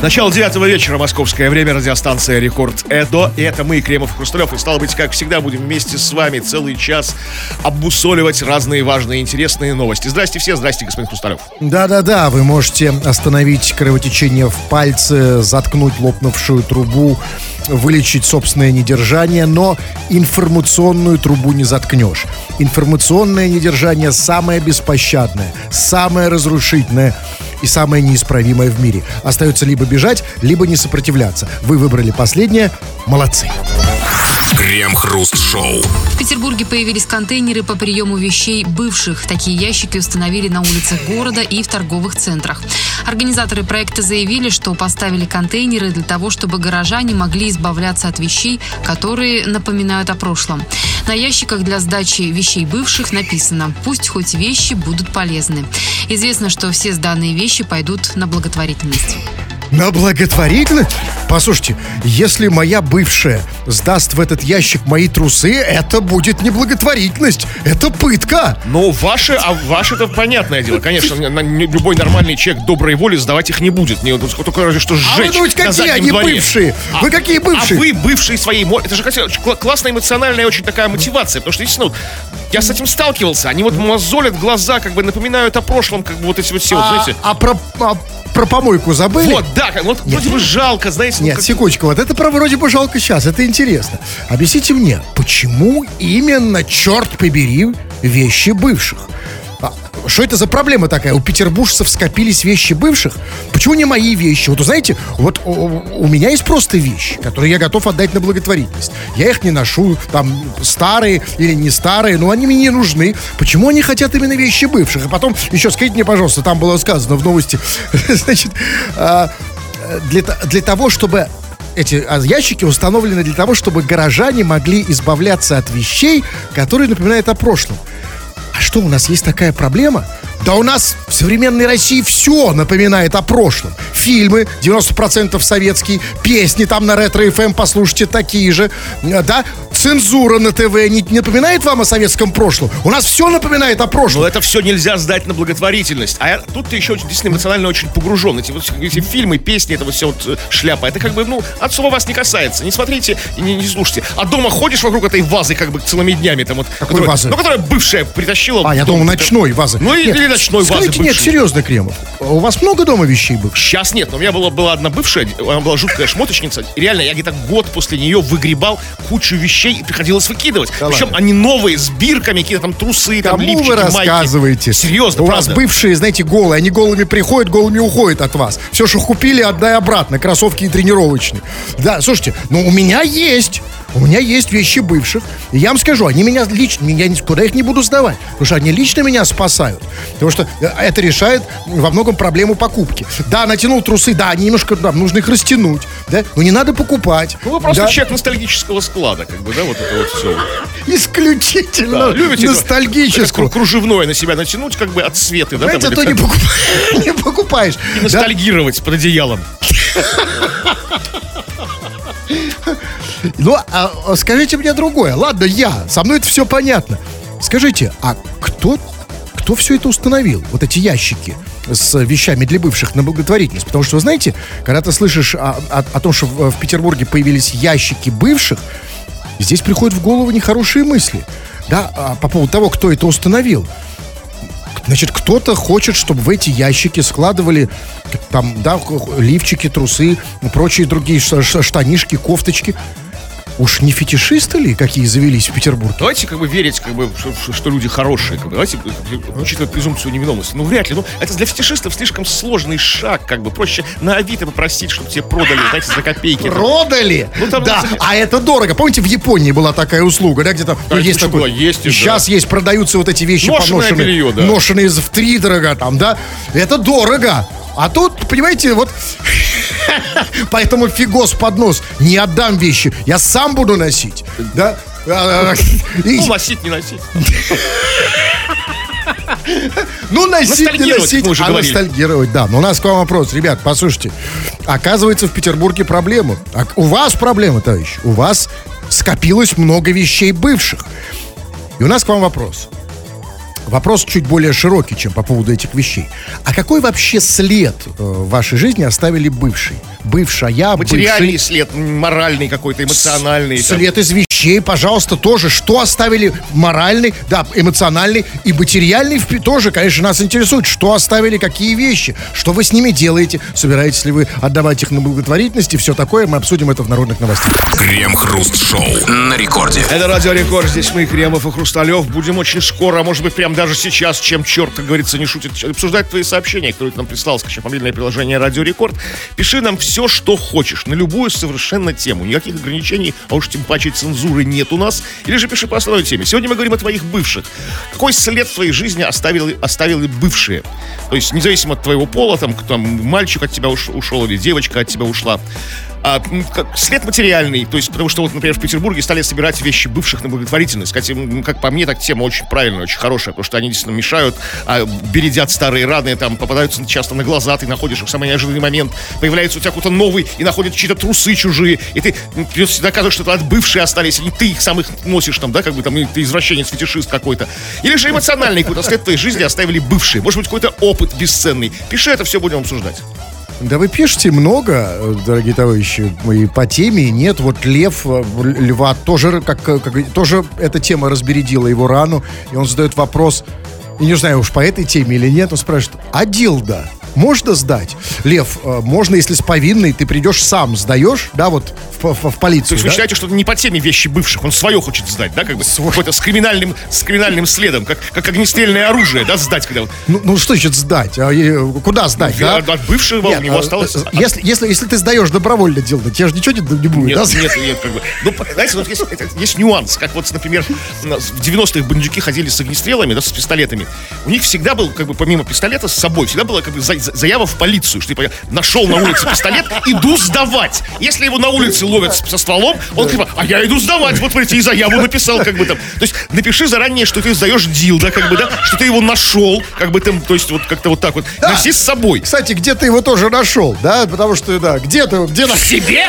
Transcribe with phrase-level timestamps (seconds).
[0.00, 3.32] Начало девятого вечера, московское время, радиостанция «Рекорд Эдо».
[3.36, 4.52] И это мы, Кремов Хрусталев.
[4.52, 7.16] И, стало быть, как всегда, будем вместе с вами целый час
[7.64, 10.06] обмусоливать разные важные интересные новости.
[10.06, 11.40] Здрасте все, здрасте, господин Хрусталев.
[11.58, 17.18] Да-да-да, вы можете остановить кровотечение в пальце, заткнуть лопнувшую трубу,
[17.66, 19.76] вылечить собственное недержание, но
[20.10, 22.26] информационную трубу не заткнешь.
[22.60, 27.16] Информационное недержание самое беспощадное, самое разрушительное
[27.60, 29.02] и самое неисправимое в мире.
[29.24, 31.48] Остается либо бежать, либо не сопротивляться.
[31.62, 32.70] Вы выбрали последнее.
[33.06, 33.50] Молодцы.
[34.56, 35.82] Крем-хруст-шоу.
[35.82, 39.26] В Петербурге появились контейнеры по приему вещей бывших.
[39.26, 42.62] Такие ящики установили на улицах города и в торговых центрах.
[43.06, 49.46] Организаторы проекта заявили, что поставили контейнеры для того, чтобы горожане могли избавляться от вещей, которые
[49.46, 50.62] напоминают о прошлом.
[51.06, 55.64] На ящиках для сдачи вещей бывших написано «Пусть хоть вещи будут полезны».
[56.08, 59.16] Известно, что все сданные вещи пойдут на благотворительность.
[59.70, 60.96] На благотворительность?
[61.28, 67.90] Послушайте, если моя бывшая сдаст в этот ящик мои трусы, это будет не благотворительность, это
[67.90, 68.56] пытка.
[68.64, 70.80] Ну, ваши, а ваши-то понятное дело.
[70.80, 74.02] Конечно, любой нормальный человек доброй воли сдавать их не будет.
[74.02, 76.34] Не, только разве что А сжечь вы думаете, какие они дворе.
[76.36, 76.74] бывшие?
[76.94, 77.76] А- Вы какие бывшие?
[77.76, 78.64] А вы бывшие своей...
[78.64, 81.40] Это же кла- классная эмоциональная очень такая мотивация.
[81.40, 81.94] Потому что, действительно,
[82.52, 83.48] я с этим сталкивался.
[83.48, 86.76] Они вот мозолят глаза, как бы напоминают о прошлом, как бы вот эти вот все,
[86.76, 87.14] вот, А, знаете.
[87.22, 87.94] а про, а
[88.34, 89.32] про помойку забыли?
[89.32, 91.18] Вот, да, вот вроде бы жалко, знаете.
[91.20, 93.98] ну, Нет, как- секундочку, вот это про вроде бы жалко сейчас, это интересно.
[94.28, 97.68] Объясните мне, почему именно, черт побери,
[98.02, 98.98] вещи бывших?
[99.60, 99.72] А,
[100.06, 101.14] Что это за проблема такая?
[101.14, 103.14] У петербуржцев скопились вещи бывших?
[103.52, 104.50] Почему не мои вещи?
[104.50, 108.92] Вот, знаете, вот у, у меня есть просто вещи, которые я готов отдать на благотворительность.
[109.16, 113.16] Я их не ношу, там, старые или не старые, но они мне не нужны.
[113.36, 115.06] Почему они хотят именно вещи бывших?
[115.06, 117.58] А потом, еще скажите мне, пожалуйста, там было сказано в новости,
[118.08, 118.52] значит,
[118.96, 119.32] а,
[120.10, 121.28] для, для того, чтобы
[121.74, 126.22] эти а, ящики установлены для того, чтобы горожане могли избавляться от вещей,
[126.54, 127.76] которые напоминают о прошлом.
[128.58, 130.04] А что, у нас есть такая проблема?
[130.44, 133.72] Да у нас в современной России все напоминает о прошлом.
[133.92, 138.68] Фильмы 90% советские, песни там на Ретро FM послушайте такие же,
[139.02, 139.44] э, да?
[139.82, 142.68] Цензура на ТВ не, не напоминает вам о советском прошлом?
[142.82, 144.24] У нас все напоминает о Но прошлом.
[144.24, 146.16] это все нельзя сдать на благотворительность.
[146.18, 148.36] А я- тут ты еще действительно эмоционально очень погружен.
[148.40, 150.86] Эти, вот, эти фильмы, песни, это вот все вот э, шляпа.
[150.86, 152.64] Это как бы, ну, особо вас не касается.
[152.64, 154.02] Не смотрите и не, не слушайте.
[154.16, 156.42] А дома ходишь вокруг этой вазы как бы целыми днями.
[156.42, 157.28] Там, вот, которая, вазы?
[157.28, 158.68] Ну, которая бывшая притащила.
[158.68, 159.78] А, я думал, ночной вазы.
[159.80, 161.24] Ну, или, или ночной вазы Скажите, нет, бывшей.
[161.24, 163.64] серьезно, Кремов, у вас много дома вещей бывших?
[163.64, 166.64] Сейчас нет, но у меня была, была одна бывшая, она была жуткая шмоточница.
[166.74, 170.70] Реально, я где-то год после нее выгребал кучу вещей и приходилось выкидывать.
[170.70, 171.18] Причем ладно.
[171.18, 174.08] они новые, с бирками, какие-то там трусы, там Кому лифчики, вы майки.
[174.08, 174.72] рассказываете?
[174.72, 175.46] Серьезно, У правда.
[175.50, 176.58] вас бывшие, знаете, голые.
[176.58, 178.58] Они голыми приходят, голыми уходят от вас.
[178.72, 180.18] Все, что купили, отдай обратно.
[180.18, 181.42] Кроссовки и тренировочные.
[181.78, 183.62] Да, слушайте, ну у меня есть.
[183.94, 185.22] У меня есть вещи бывших.
[185.50, 188.16] И я вам скажу, они меня лично, я никуда их не буду сдавать.
[188.32, 189.82] Потому что они лично меня спасают.
[190.14, 193.06] Потому что э, это решает во многом проблему покупки.
[193.28, 195.82] Да, натянул трусы, да, немножко там, нужно их растянуть.
[196.08, 196.22] Да?
[196.36, 197.38] Но не надо покупать.
[197.44, 197.88] Ну, вы просто Да.
[197.88, 200.38] человек ностальгического склада, как бы, да, вот это вот все.
[200.86, 203.24] Исключительно любите это- ностальгическую.
[203.26, 206.14] это кру- кружевное на себя натянуть, как бы от цветы, да, там, а то не,
[206.14, 207.74] покупаешь, не покупаешь.
[207.74, 208.02] и Да?
[208.02, 209.40] ностальгировать под одеялом.
[213.38, 215.14] Ну, а, а скажите мне другое.
[215.14, 215.84] Ладно, я.
[215.88, 216.98] Со мной это все понятно.
[217.40, 218.78] Скажите, а кто,
[219.34, 220.42] кто все это установил?
[220.52, 221.36] Вот эти ящики
[221.70, 223.66] с вещами для бывших на благотворительность.
[223.66, 224.34] Потому что, вы знаете,
[224.64, 228.58] когда ты слышишь о, о- о том, что в, в Петербурге появились ящики бывших,
[229.38, 231.24] здесь приходят в голову нехорошие мысли.
[231.68, 233.66] Да, а по поводу того, кто это установил.
[234.86, 237.68] Значит, кто-то хочет, чтобы в эти ящики складывали
[238.30, 238.80] там, да,
[239.18, 240.16] лифчики, трусы,
[240.54, 242.74] прочие другие штанишки, кофточки.
[243.58, 245.96] Уж не фетишисты ли, какие завелись в Петербурге?
[245.98, 248.36] Давайте как бы верить, как бы, что, что- люди хорошие.
[248.38, 248.52] Как бы.
[248.52, 250.54] Давайте э, учитывать презумпцию невиновности.
[250.54, 250.94] Ну, вряд ли.
[250.94, 253.50] Ну, это для фетишистов слишком сложный шаг, как бы.
[253.50, 256.48] Проще на Авито попросить, чтобы тебе продали, знаете, за копейки.
[256.48, 257.28] Продали?
[257.38, 258.74] Ну, там, да, ну, а это дорого.
[258.74, 261.50] Помните, в Японии была такая услуга, да, где-то ну, Да, есть почему такой.
[261.50, 261.58] была?
[261.60, 261.96] Есть и и да.
[261.96, 264.06] сейчас есть, продаются вот эти вещи Ношеное поношенные.
[264.06, 264.42] белье, да.
[264.44, 266.16] Ношеные в три дорого там, да.
[266.54, 267.46] Это дорого.
[267.78, 268.90] А тут, понимаете, вот
[270.50, 271.80] поэтому фигос под нос.
[272.00, 272.92] Не отдам вещи.
[273.06, 274.24] Я сам буду носить.
[274.54, 274.76] Да?
[275.06, 275.54] А,
[276.04, 277.00] и- Ну, носить, не носить.
[280.10, 281.72] Ну, носить, не носить, а говорили.
[281.72, 282.46] ностальгировать, да.
[282.46, 284.10] Но у нас к вам вопрос, ребят, послушайте.
[284.66, 286.36] Оказывается, в Петербурге проблема.
[286.54, 287.96] А у вас проблема, товарищ.
[288.04, 288.48] У вас
[288.88, 290.80] скопилось много вещей бывших.
[291.78, 292.68] И у нас к вам вопрос.
[293.68, 296.08] Вопрос чуть более широкий, чем по поводу этих вещей.
[296.44, 299.76] А какой вообще след э, в вашей жизни оставили бывший?
[300.04, 301.44] Бывшая, Материальный бывший.
[301.44, 303.56] след, моральный какой-то, эмоциональный.
[303.62, 303.78] там.
[303.78, 305.50] След из вещей, пожалуйста, тоже.
[305.50, 310.66] Что оставили моральный, да, эмоциональный и материальный тоже, конечно, нас интересует.
[310.66, 315.00] Что оставили, какие вещи, что вы с ними делаете, собираетесь ли вы отдавать их на
[315.00, 316.26] благотворительность и все такое.
[316.26, 317.52] Мы обсудим это в народных новостях.
[317.76, 319.80] Крем-хруст-шоу на рекорде.
[319.90, 322.06] Это Радио Рекорд, здесь мы, Кремов и Хрусталев.
[322.08, 325.52] Будем очень скоро, а может быть, прямо даже сейчас, чем черт, как говорится, не шутит,
[325.64, 328.94] обсуждать твои сообщения, которые ты нам прислал, скачав мобильное приложение Радио Рекорд.
[329.36, 332.24] Пиши нам все, что хочешь, на любую совершенно тему.
[332.24, 335.02] Никаких ограничений, а уж тем паче цензуры нет у нас.
[335.26, 336.24] Или же пиши по основной теме.
[336.24, 337.44] Сегодня мы говорим о твоих бывших.
[337.92, 340.62] Какой след в твоей жизни оставили, оставили бывшие?
[341.10, 344.80] То есть, независимо от твоего пола, там, там мальчик от тебя уш- ушел или девочка
[344.80, 345.40] от тебя ушла.
[346.02, 349.60] А, м, как- след материальный, то есть, потому что вот, например, в Петербурге стали собирать
[349.60, 350.94] вещи бывших на благотворительность.
[351.10, 354.36] М, как по мне, так тема очень правильная, очень хорошая, потому что они действительно мешают,
[354.64, 358.60] а, бередят старые раны, там попадаются часто на глаза, ты находишь их в самый неожиданный
[358.60, 362.14] момент, появляется у тебя какой-то новый, и находят чьи-то трусы чужие, и ты
[362.52, 365.74] придется доказывать, что это от бывшие остались, и ты их самых носишь там, да, как
[365.74, 367.48] бы там, ты извращенец, фетишист какой-то.
[367.82, 370.22] Или же эмоциональный какой-то след твоей жизни оставили бывшие.
[370.22, 371.72] Может быть, какой-то опыт бесценный.
[371.90, 373.02] Пиши это, все будем обсуждать.
[373.60, 377.40] Да вы пишете много, дорогие товарищи, и по теме, и нет.
[377.40, 382.22] Вот Лев, Льва тоже, как, как- тоже эта тема разбередила его рану,
[382.52, 383.42] и он задает вопрос,
[383.98, 387.96] и не знаю уж по этой теме или нет, он спрашивает, а дилда можно сдать?
[388.22, 392.34] Лев, э, можно, если с повинной, ты придешь сам, сдаешь, да, вот в, в- в
[392.34, 392.92] То полицию, есть вы да?
[392.92, 395.64] считаете, что это не по теме вещи бывших, он свое хочет сдать, да, как бы?
[395.64, 400.20] Какой-то с криминальным, с криминальным следом, как, как огнестрельное оружие, да, сдать, когда вот Ну,
[400.24, 401.18] ну что значит сдать?
[401.18, 402.56] А, э, куда сдать, да?
[402.56, 403.96] от, бывшего Нет, у него а, осталось...
[403.96, 407.18] э, Если, если, если ты сдаешь добровольно дилда, тебе же ничего не, не будет, Нет,
[407.18, 407.40] да?
[407.40, 408.02] нет, нет, как бы.
[408.24, 409.02] Ну, знаете, вот есть,
[409.38, 410.64] есть нюанс, как вот, например,
[411.02, 413.86] в 90-х бандюки ходили с огнестрелами, да, с пистолетами.
[414.26, 416.98] У них всегда был, как бы, помимо пистолета с собой, всегда была, как бы, за-
[416.98, 420.82] за- заява в полицию, что, типа, нашел на улице пистолет, иду сдавать.
[421.00, 424.56] Если его на улице ловят со стволом, он, типа, а я иду сдавать, вот, смотрите,
[424.56, 425.76] и заяву написал, как бы, там.
[425.76, 429.00] То есть, напиши заранее, что ты сдаешь дил, да, как бы, да, что ты его
[429.00, 431.24] нашел, как бы, там, то есть, вот, как-то вот так вот.
[431.40, 431.50] Да.
[431.50, 432.20] Носи с собой.
[432.20, 434.06] Кстати, где ты его тоже нашел, да?
[434.06, 435.56] Потому что, да, где ты, где на...
[435.56, 436.08] Себе?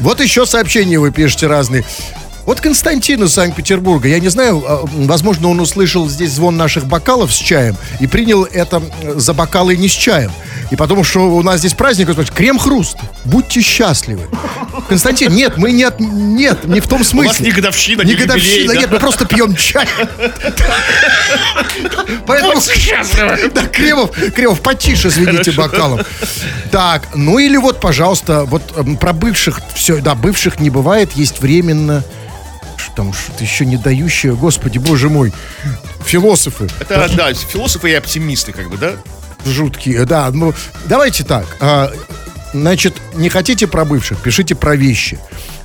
[0.00, 1.84] Вот еще сообщения вы пишете разные.
[2.44, 7.32] Вот Константин из Санкт-Петербурга, я не знаю, а, возможно, он услышал здесь звон наших бокалов
[7.32, 8.82] с чаем и принял это
[9.14, 10.32] за бокалы не с чаем.
[10.70, 14.26] И потому что у нас здесь праздник, крем-хруст, будьте счастливы.
[14.88, 16.00] Константин, нет, мы не от...
[16.00, 17.28] Нет, не в том смысле.
[17.28, 18.80] вас не годовщина, не годовщина, да?
[18.80, 19.86] нет, мы просто пьем чай.
[22.26, 22.60] Поэтому...
[23.54, 26.00] Да, Кремов, Кремов, потише звените бокалом.
[26.70, 28.62] Так, ну или вот, пожалуйста, вот
[28.98, 32.04] про бывших, все, да, бывших не бывает, есть временно,
[32.94, 35.32] там что-то еще не дающее, господи, боже мой,
[36.04, 38.92] философы Это, да, философы и оптимисты, как бы, да?
[39.44, 40.54] жуткие, да, ну,
[40.86, 41.90] давайте так, а,
[42.52, 45.18] значит, не хотите про бывших, пишите про вещи.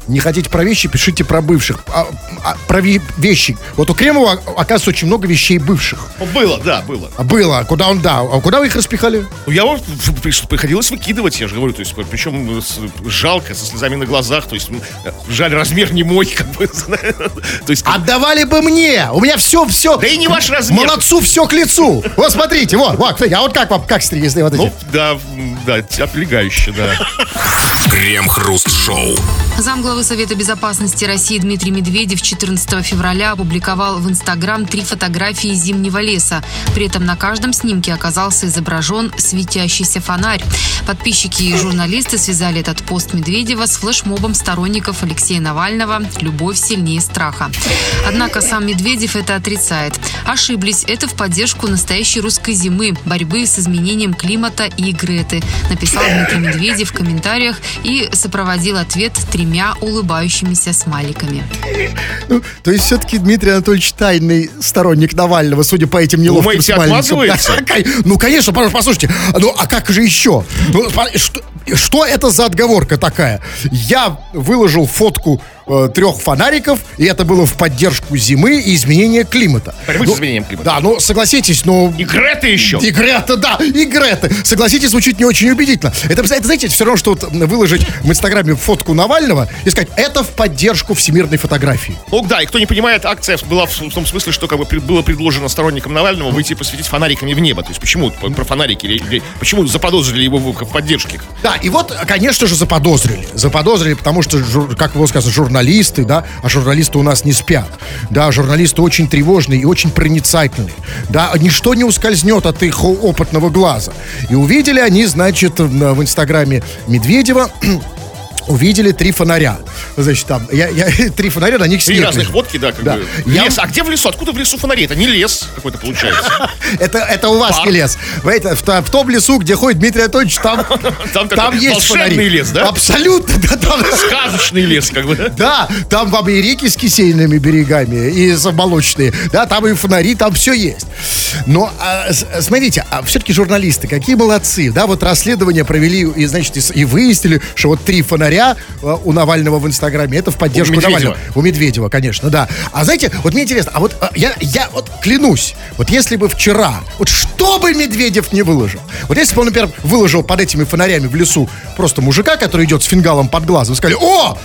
[0.08, 1.80] Не хотите про вещи, пишите про бывших.
[1.88, 2.08] А,
[2.44, 3.58] а, про ве- вещи.
[3.76, 6.08] Вот у Кремова, оказывается, очень много вещей бывших.
[6.34, 7.12] Было, да, было.
[7.18, 8.20] А было, куда он, да.
[8.22, 9.26] А куда вы их распихали?
[9.48, 13.66] Я вот в- при- приходилось выкидывать, я же говорю, то есть, причем с- жалко, со
[13.66, 14.82] слезами на глазах, то есть, м,
[15.30, 16.68] жаль, размер не мой, как бы,
[17.66, 19.08] то есть, как- Отдавали бы мне!
[19.12, 19.98] У меня все, все.
[19.98, 20.86] Да и не ваш размер.
[20.86, 22.04] Молодцу все к лицу.
[22.16, 24.62] Вот смотрите, вот, вот, а вот как вам, как стригли, вот эти.
[24.62, 25.18] ну, да,
[25.66, 26.96] да, облегающе, да.
[27.90, 29.16] Крем-хруст-шоу.
[29.58, 36.44] Замглавы Совета безопасности России Дмитрий Медведев 14 февраля опубликовал в Инстаграм три фотографии зимнего леса.
[36.76, 40.44] При этом на каждом снимке оказался изображен светящийся фонарь.
[40.86, 47.50] Подписчики и журналисты связали этот пост Медведева с флешмобом сторонников Алексея Навального «Любовь сильнее страха».
[48.08, 50.00] Однако сам Медведев это отрицает.
[50.26, 50.84] Ошиблись.
[50.88, 56.92] Это в поддержку настоящей русской зимы, борьбы с изменением климата и Греты, написал Дмитрий Медведев
[56.92, 59.47] в комментариях и сопроводил ответ тремя
[59.82, 61.44] улыбающимися смайликами.
[62.30, 67.00] Ну, то есть все-таки Дмитрий Анатольевич тайный сторонник Навального, судя по этим неловким Думаете, смайликам.
[67.00, 67.54] отмазывается?
[68.06, 69.10] Ну, конечно, пожалуйста, послушайте.
[69.40, 70.44] Ну, а как же еще?
[70.74, 71.42] Ну, что,
[71.76, 73.42] что это за отговорка такая?
[73.72, 79.76] Я выложил фотку э, трех фонариков, и это было в поддержку зимы и изменения климата.
[79.86, 80.66] Борьбы с Ну, изменением климата.
[80.66, 81.94] Да, ну, согласитесь, ну...
[81.98, 82.78] И Грета еще.
[82.82, 84.30] И Грета, да, и Грета.
[84.44, 85.94] Согласитесь, звучит не очень убедительно.
[86.06, 90.24] Это, это, знаете, все равно, что вот выложить в Инстаграме фотку Навального и сказать, это
[90.24, 91.96] в поддержку всемирной фотографии.
[92.12, 94.66] Ну да, и кто не понимает, акция была в, в том смысле, что как бы
[94.80, 97.62] было предложено сторонникам Навального выйти посветить фонариками в небо.
[97.64, 101.20] То есть почему по- про фонарики, почему заподозрили его в, в поддержке?
[101.44, 103.28] Да, и вот, конечно же, заподозрили.
[103.34, 104.40] Заподозрили, потому что,
[104.78, 107.68] как было сказано, журналисты журналисты, да, а журналисты у нас не спят,
[108.12, 110.74] да, журналисты очень тревожные и очень проницательные,
[111.10, 113.92] да, ничто не ускользнет от их опытного глаза.
[114.30, 117.50] И увидели они, значит, в, инстаграме Медведева
[118.48, 119.58] увидели три фонаря.
[119.96, 122.34] Значит, там, я, я, три фонаря, на них Три снег разных лежит.
[122.34, 122.94] водки, да, как Да.
[122.96, 123.06] бы.
[123.26, 123.58] Я- Лес.
[123.60, 124.10] А где в лесу?
[124.10, 124.86] Откуда в лесу фонари?
[124.86, 126.50] Это не лес какой-то получается.
[126.80, 127.66] Это, это у вас Парк.
[127.68, 127.98] не лес.
[128.18, 130.66] Понимаете, в, то- в том лесу, где ходит Дмитрий Анатольевич, там,
[131.14, 132.16] Там там, есть фонари.
[132.30, 132.68] лес, да?
[132.68, 135.16] Абсолютно, да, там, Сказочный лес, как бы.
[135.38, 135.68] да?
[135.90, 140.54] там вам и реки с кисельными берегами, и молочные, да, там и фонари, там все
[140.54, 140.86] есть.
[141.46, 142.12] Но, а,
[142.42, 147.42] смотрите, а все-таки журналисты, какие молодцы, да, вот расследование провели, и, значит, и, и выяснили,
[147.56, 148.56] что вот три фонаря а,
[149.04, 151.00] у Навального в Инстаграме, это в поддержку У Медведева.
[151.00, 151.18] Навального.
[151.36, 152.48] У Медведева, конечно, да.
[152.72, 156.30] А знаете, вот мне интересно, а вот а, я, я вот клянусь, вот если бы
[156.30, 160.64] вчера, вот что бы Медведев не выложил, вот если бы он, например, выложил под этими
[160.64, 164.38] фонарями в лесу просто мужика, который идет с фингалом под глазом, сказали, о,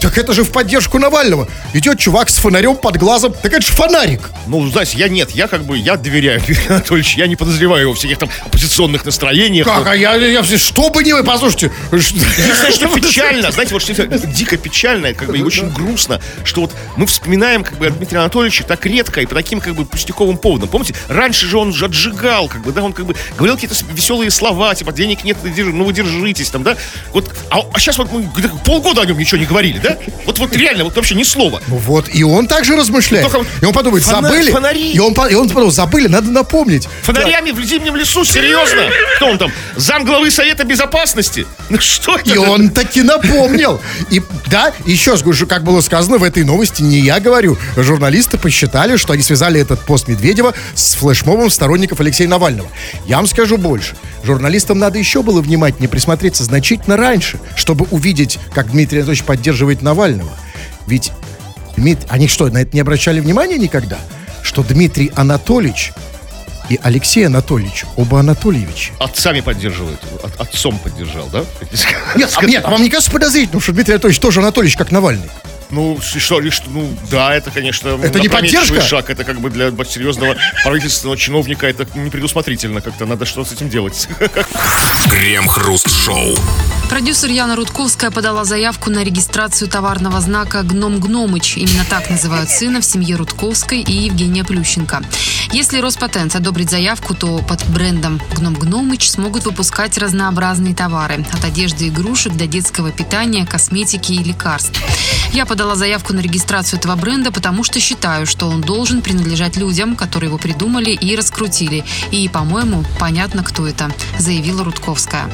[0.00, 1.48] так это же в поддержку Навального.
[1.74, 4.30] Идет чувак с фонарем под глазом, так это же фонарик.
[4.46, 7.94] Ну, знаете, я нет, я как бы, я доверяю Юрию Анатольевичу, я не подозреваю его
[7.94, 9.66] в всяких там оппозиционных настроениях.
[9.66, 11.70] Как, а я, я, все- что бы не вы, послушайте.
[11.92, 16.72] Единственное, что печально, знаете, вот что дико печально, как бы и очень грустно, что вот
[16.96, 20.38] мы вспоминаем как бы о Дмитрия Анатольевича так редко и по таким как бы пустяковым
[20.38, 20.68] поводам.
[20.68, 24.30] Помните, раньше же он же отжигал, как бы, да, он как бы говорил какие-то веселые
[24.30, 26.76] слова, типа, денег нет, ну вы держитесь там, да.
[27.12, 28.28] Вот, а, а сейчас вот мы
[28.64, 29.89] полгода о нем ничего не говорили, да?
[30.26, 31.60] Вот, вот реально, вот вообще ни слова.
[31.68, 33.30] Ну вот, и он также размышляет.
[33.30, 34.50] Только И он подумает, фона- забыли.
[34.50, 34.92] фонари.
[34.92, 36.88] И он, и он подумал, забыли, надо напомнить.
[37.02, 38.82] Фонарями в зимнем лесу, серьезно?
[39.16, 39.52] Кто он там?
[39.76, 41.46] Зам главы Совета Безопасности?
[41.68, 42.30] Ну что это?
[42.30, 43.80] И он таки напомнил.
[44.10, 47.56] И да, еще раз говорю, как было сказано в этой новости, не я говорю.
[47.76, 52.68] Журналисты посчитали, что они связали этот пост Медведева с флешмобом сторонников Алексея Навального.
[53.06, 53.94] Я вам скажу больше.
[54.24, 60.32] Журналистам надо еще было внимательнее присмотреться значительно раньше, чтобы увидеть, как Дмитрий Анатольевич поддерживает Навального.
[60.86, 61.12] Ведь
[61.76, 63.98] Дмит- они что, на это не обращали внимания никогда?
[64.42, 65.92] Что Дмитрий Анатольевич
[66.68, 68.92] и Алексей Анатольевич, оба Анатольевича.
[68.98, 70.00] Отцами поддерживают.
[70.22, 71.44] От- отцом поддержал, да?
[72.16, 75.28] Нет, а, нет, а вам не кажется подозрительным, что Дмитрий Анатольевич тоже Анатольевич, как Навальный?
[75.70, 76.18] Ну, что,
[76.50, 78.80] что, ну, да, это, конечно, Это не поддержка?
[78.80, 79.08] шаг.
[79.08, 82.80] Это как бы для серьезного правительственного чиновника это непредусмотрительно.
[82.80, 84.08] Как-то надо что-то с этим делать.
[85.10, 86.36] Крем-хруст-шоу.
[86.90, 91.56] Продюсер Яна Рудковская подала заявку на регистрацию товарного знака «Гном Гномыч».
[91.56, 95.00] Именно так называют сына в семье Рудковской и Евгения Плющенко.
[95.52, 101.24] Если Роспатент одобрит заявку, то под брендом «Гном Гномыч» смогут выпускать разнообразные товары.
[101.32, 104.82] От одежды и игрушек до детского питания, косметики и лекарств.
[105.32, 109.94] Я подала заявку на регистрацию этого бренда, потому что считаю, что он должен принадлежать людям,
[109.94, 111.84] которые его придумали и раскрутили.
[112.10, 115.30] И, по-моему, понятно, кто это, заявила Рудковская.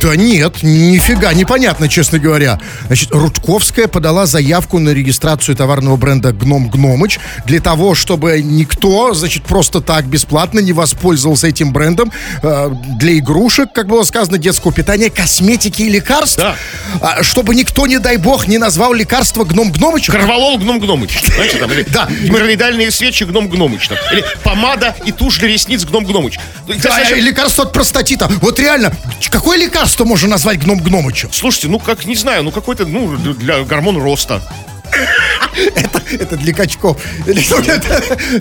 [0.00, 2.60] Да нет, нифига, непонятно, честно говоря.
[2.86, 9.42] Значит, Рудковская подала заявку на регистрацию товарного бренда «Гном Гномыч» для того, чтобы никто, значит,
[9.42, 12.12] просто так бесплатно не воспользовался этим брендом
[12.42, 16.36] э, для игрушек, как было сказано, детского питания, косметики и лекарств.
[16.38, 16.54] Да.
[17.00, 20.06] А, чтобы никто, не дай бог, не назвал лекарство «Гном Гномыч».
[20.06, 21.20] Корвалол гном гномыч.
[21.34, 22.08] Знаете, там, или Да.
[22.22, 23.88] геморроидальные свечи гном гномыч.
[23.88, 26.38] Там, или помада и тушь для ресниц гном гномыч.
[26.68, 28.30] Да, лекарство от простатита.
[28.40, 28.92] Вот реально,
[29.30, 31.32] какое лекарство можно назвать «Гном Гномычем»?
[31.32, 34.42] Слушайте, ну как, не знаю, ну какой-то, ну, для гормон роста.
[35.74, 36.98] Это, это для качков.
[37.40, 37.62] Что?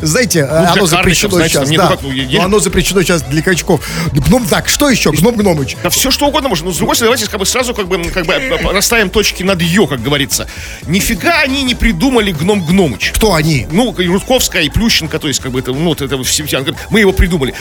[0.01, 1.69] Знаете, оно запрещено сейчас.
[1.69, 1.97] да.
[2.01, 3.81] ну ну, Но оно запрещено сейчас для качков.
[4.13, 5.11] Гном, так, что еще?
[5.11, 5.77] Гном Гномыч.
[5.83, 6.67] Да все что угодно можно.
[6.67, 9.43] Но с другой стороны, давайте как бы сразу как бы, как бы э, расставим точки
[9.43, 10.47] над ее, как говорится.
[10.85, 13.11] Нифига они не придумали гном Гномыч.
[13.15, 13.67] Кто они?
[13.71, 16.45] Ну, и Рудковская, и Плющенко, то есть, как бы, это, ну, вот это все,
[16.89, 17.53] мы его придумали.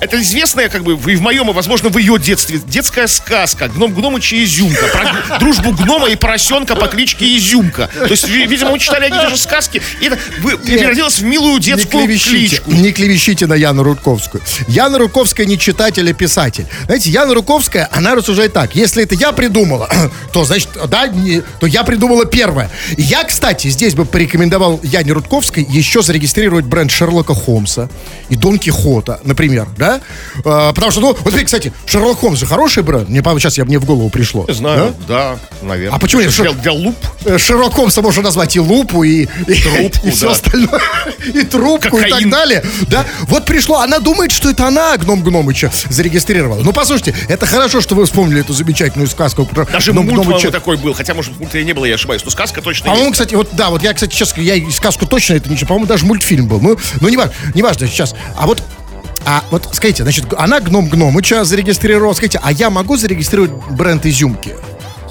[0.00, 3.94] Это известная, как бы, и в моем, и, возможно, в ее детстве, детская сказка «Гном
[3.94, 4.86] Гномыч и Изюмка».
[4.88, 7.88] Про дружбу гнома и поросенка по кличке Изюмка.
[7.96, 11.24] То есть, ви- видимо, мы читали одни и те же сказки, и это превратилось в
[11.24, 12.70] милую Не детскую клевещите, кличку.
[12.72, 14.42] не клевещите на Яну Рудковскую.
[14.68, 16.66] Яна Рудковская не читатель, а писатель.
[16.86, 18.74] Знаете, Яна Рудковская, она рассуждает так.
[18.74, 19.88] Если это я придумала,
[20.32, 22.68] то, значит, да, не- то я придумала первое.
[22.98, 27.88] Я, кстати, здесь бы порекомендовал Яне Рудковской еще зарегистрировать бренд Шерлока Холмса
[28.28, 29.83] и Дон Кихота, например, да?
[30.44, 33.08] А, потому что, ну, вот, смотри, кстати, Шерлок Холмс же хороший бренд.
[33.08, 34.44] Мне, по- сейчас я, мне в голову пришло.
[34.48, 35.96] Не знаю, да, наверное.
[35.96, 36.22] А почему?
[36.22, 36.96] Для, для луп?
[37.24, 40.32] Э, Шерлок Холмса можно назвать и лупу, и, и, Трубку, и все да.
[40.32, 40.80] остальное,
[41.34, 42.30] и трубку, и так Кокаин.
[42.30, 42.64] далее.
[42.88, 46.62] Да, вот пришло, она думает, что это она Гном Гномыча зарегистрировала.
[46.62, 50.38] Ну, послушайте, это хорошо, что вы вспомнили эту замечательную сказку про Даже Гном мульт, по-моему,
[50.38, 50.50] Гномыча.
[50.50, 50.92] такой был.
[50.94, 52.22] Хотя, может, мульта и не было, я ошибаюсь.
[52.24, 53.14] Но сказка точно По-моему, есть.
[53.20, 56.04] кстати, вот да, вот я, кстати, сейчас я и сказку точно это ничего, по-моему, даже
[56.06, 56.60] мультфильм был.
[56.60, 58.14] Ну, ну не важно, не важно сейчас.
[58.36, 58.62] А вот
[59.26, 62.12] а вот скажите, значит, она гном Гномыча зарегистрировала.
[62.14, 64.54] Скажите, а я могу зарегистрировать бренд изюмки?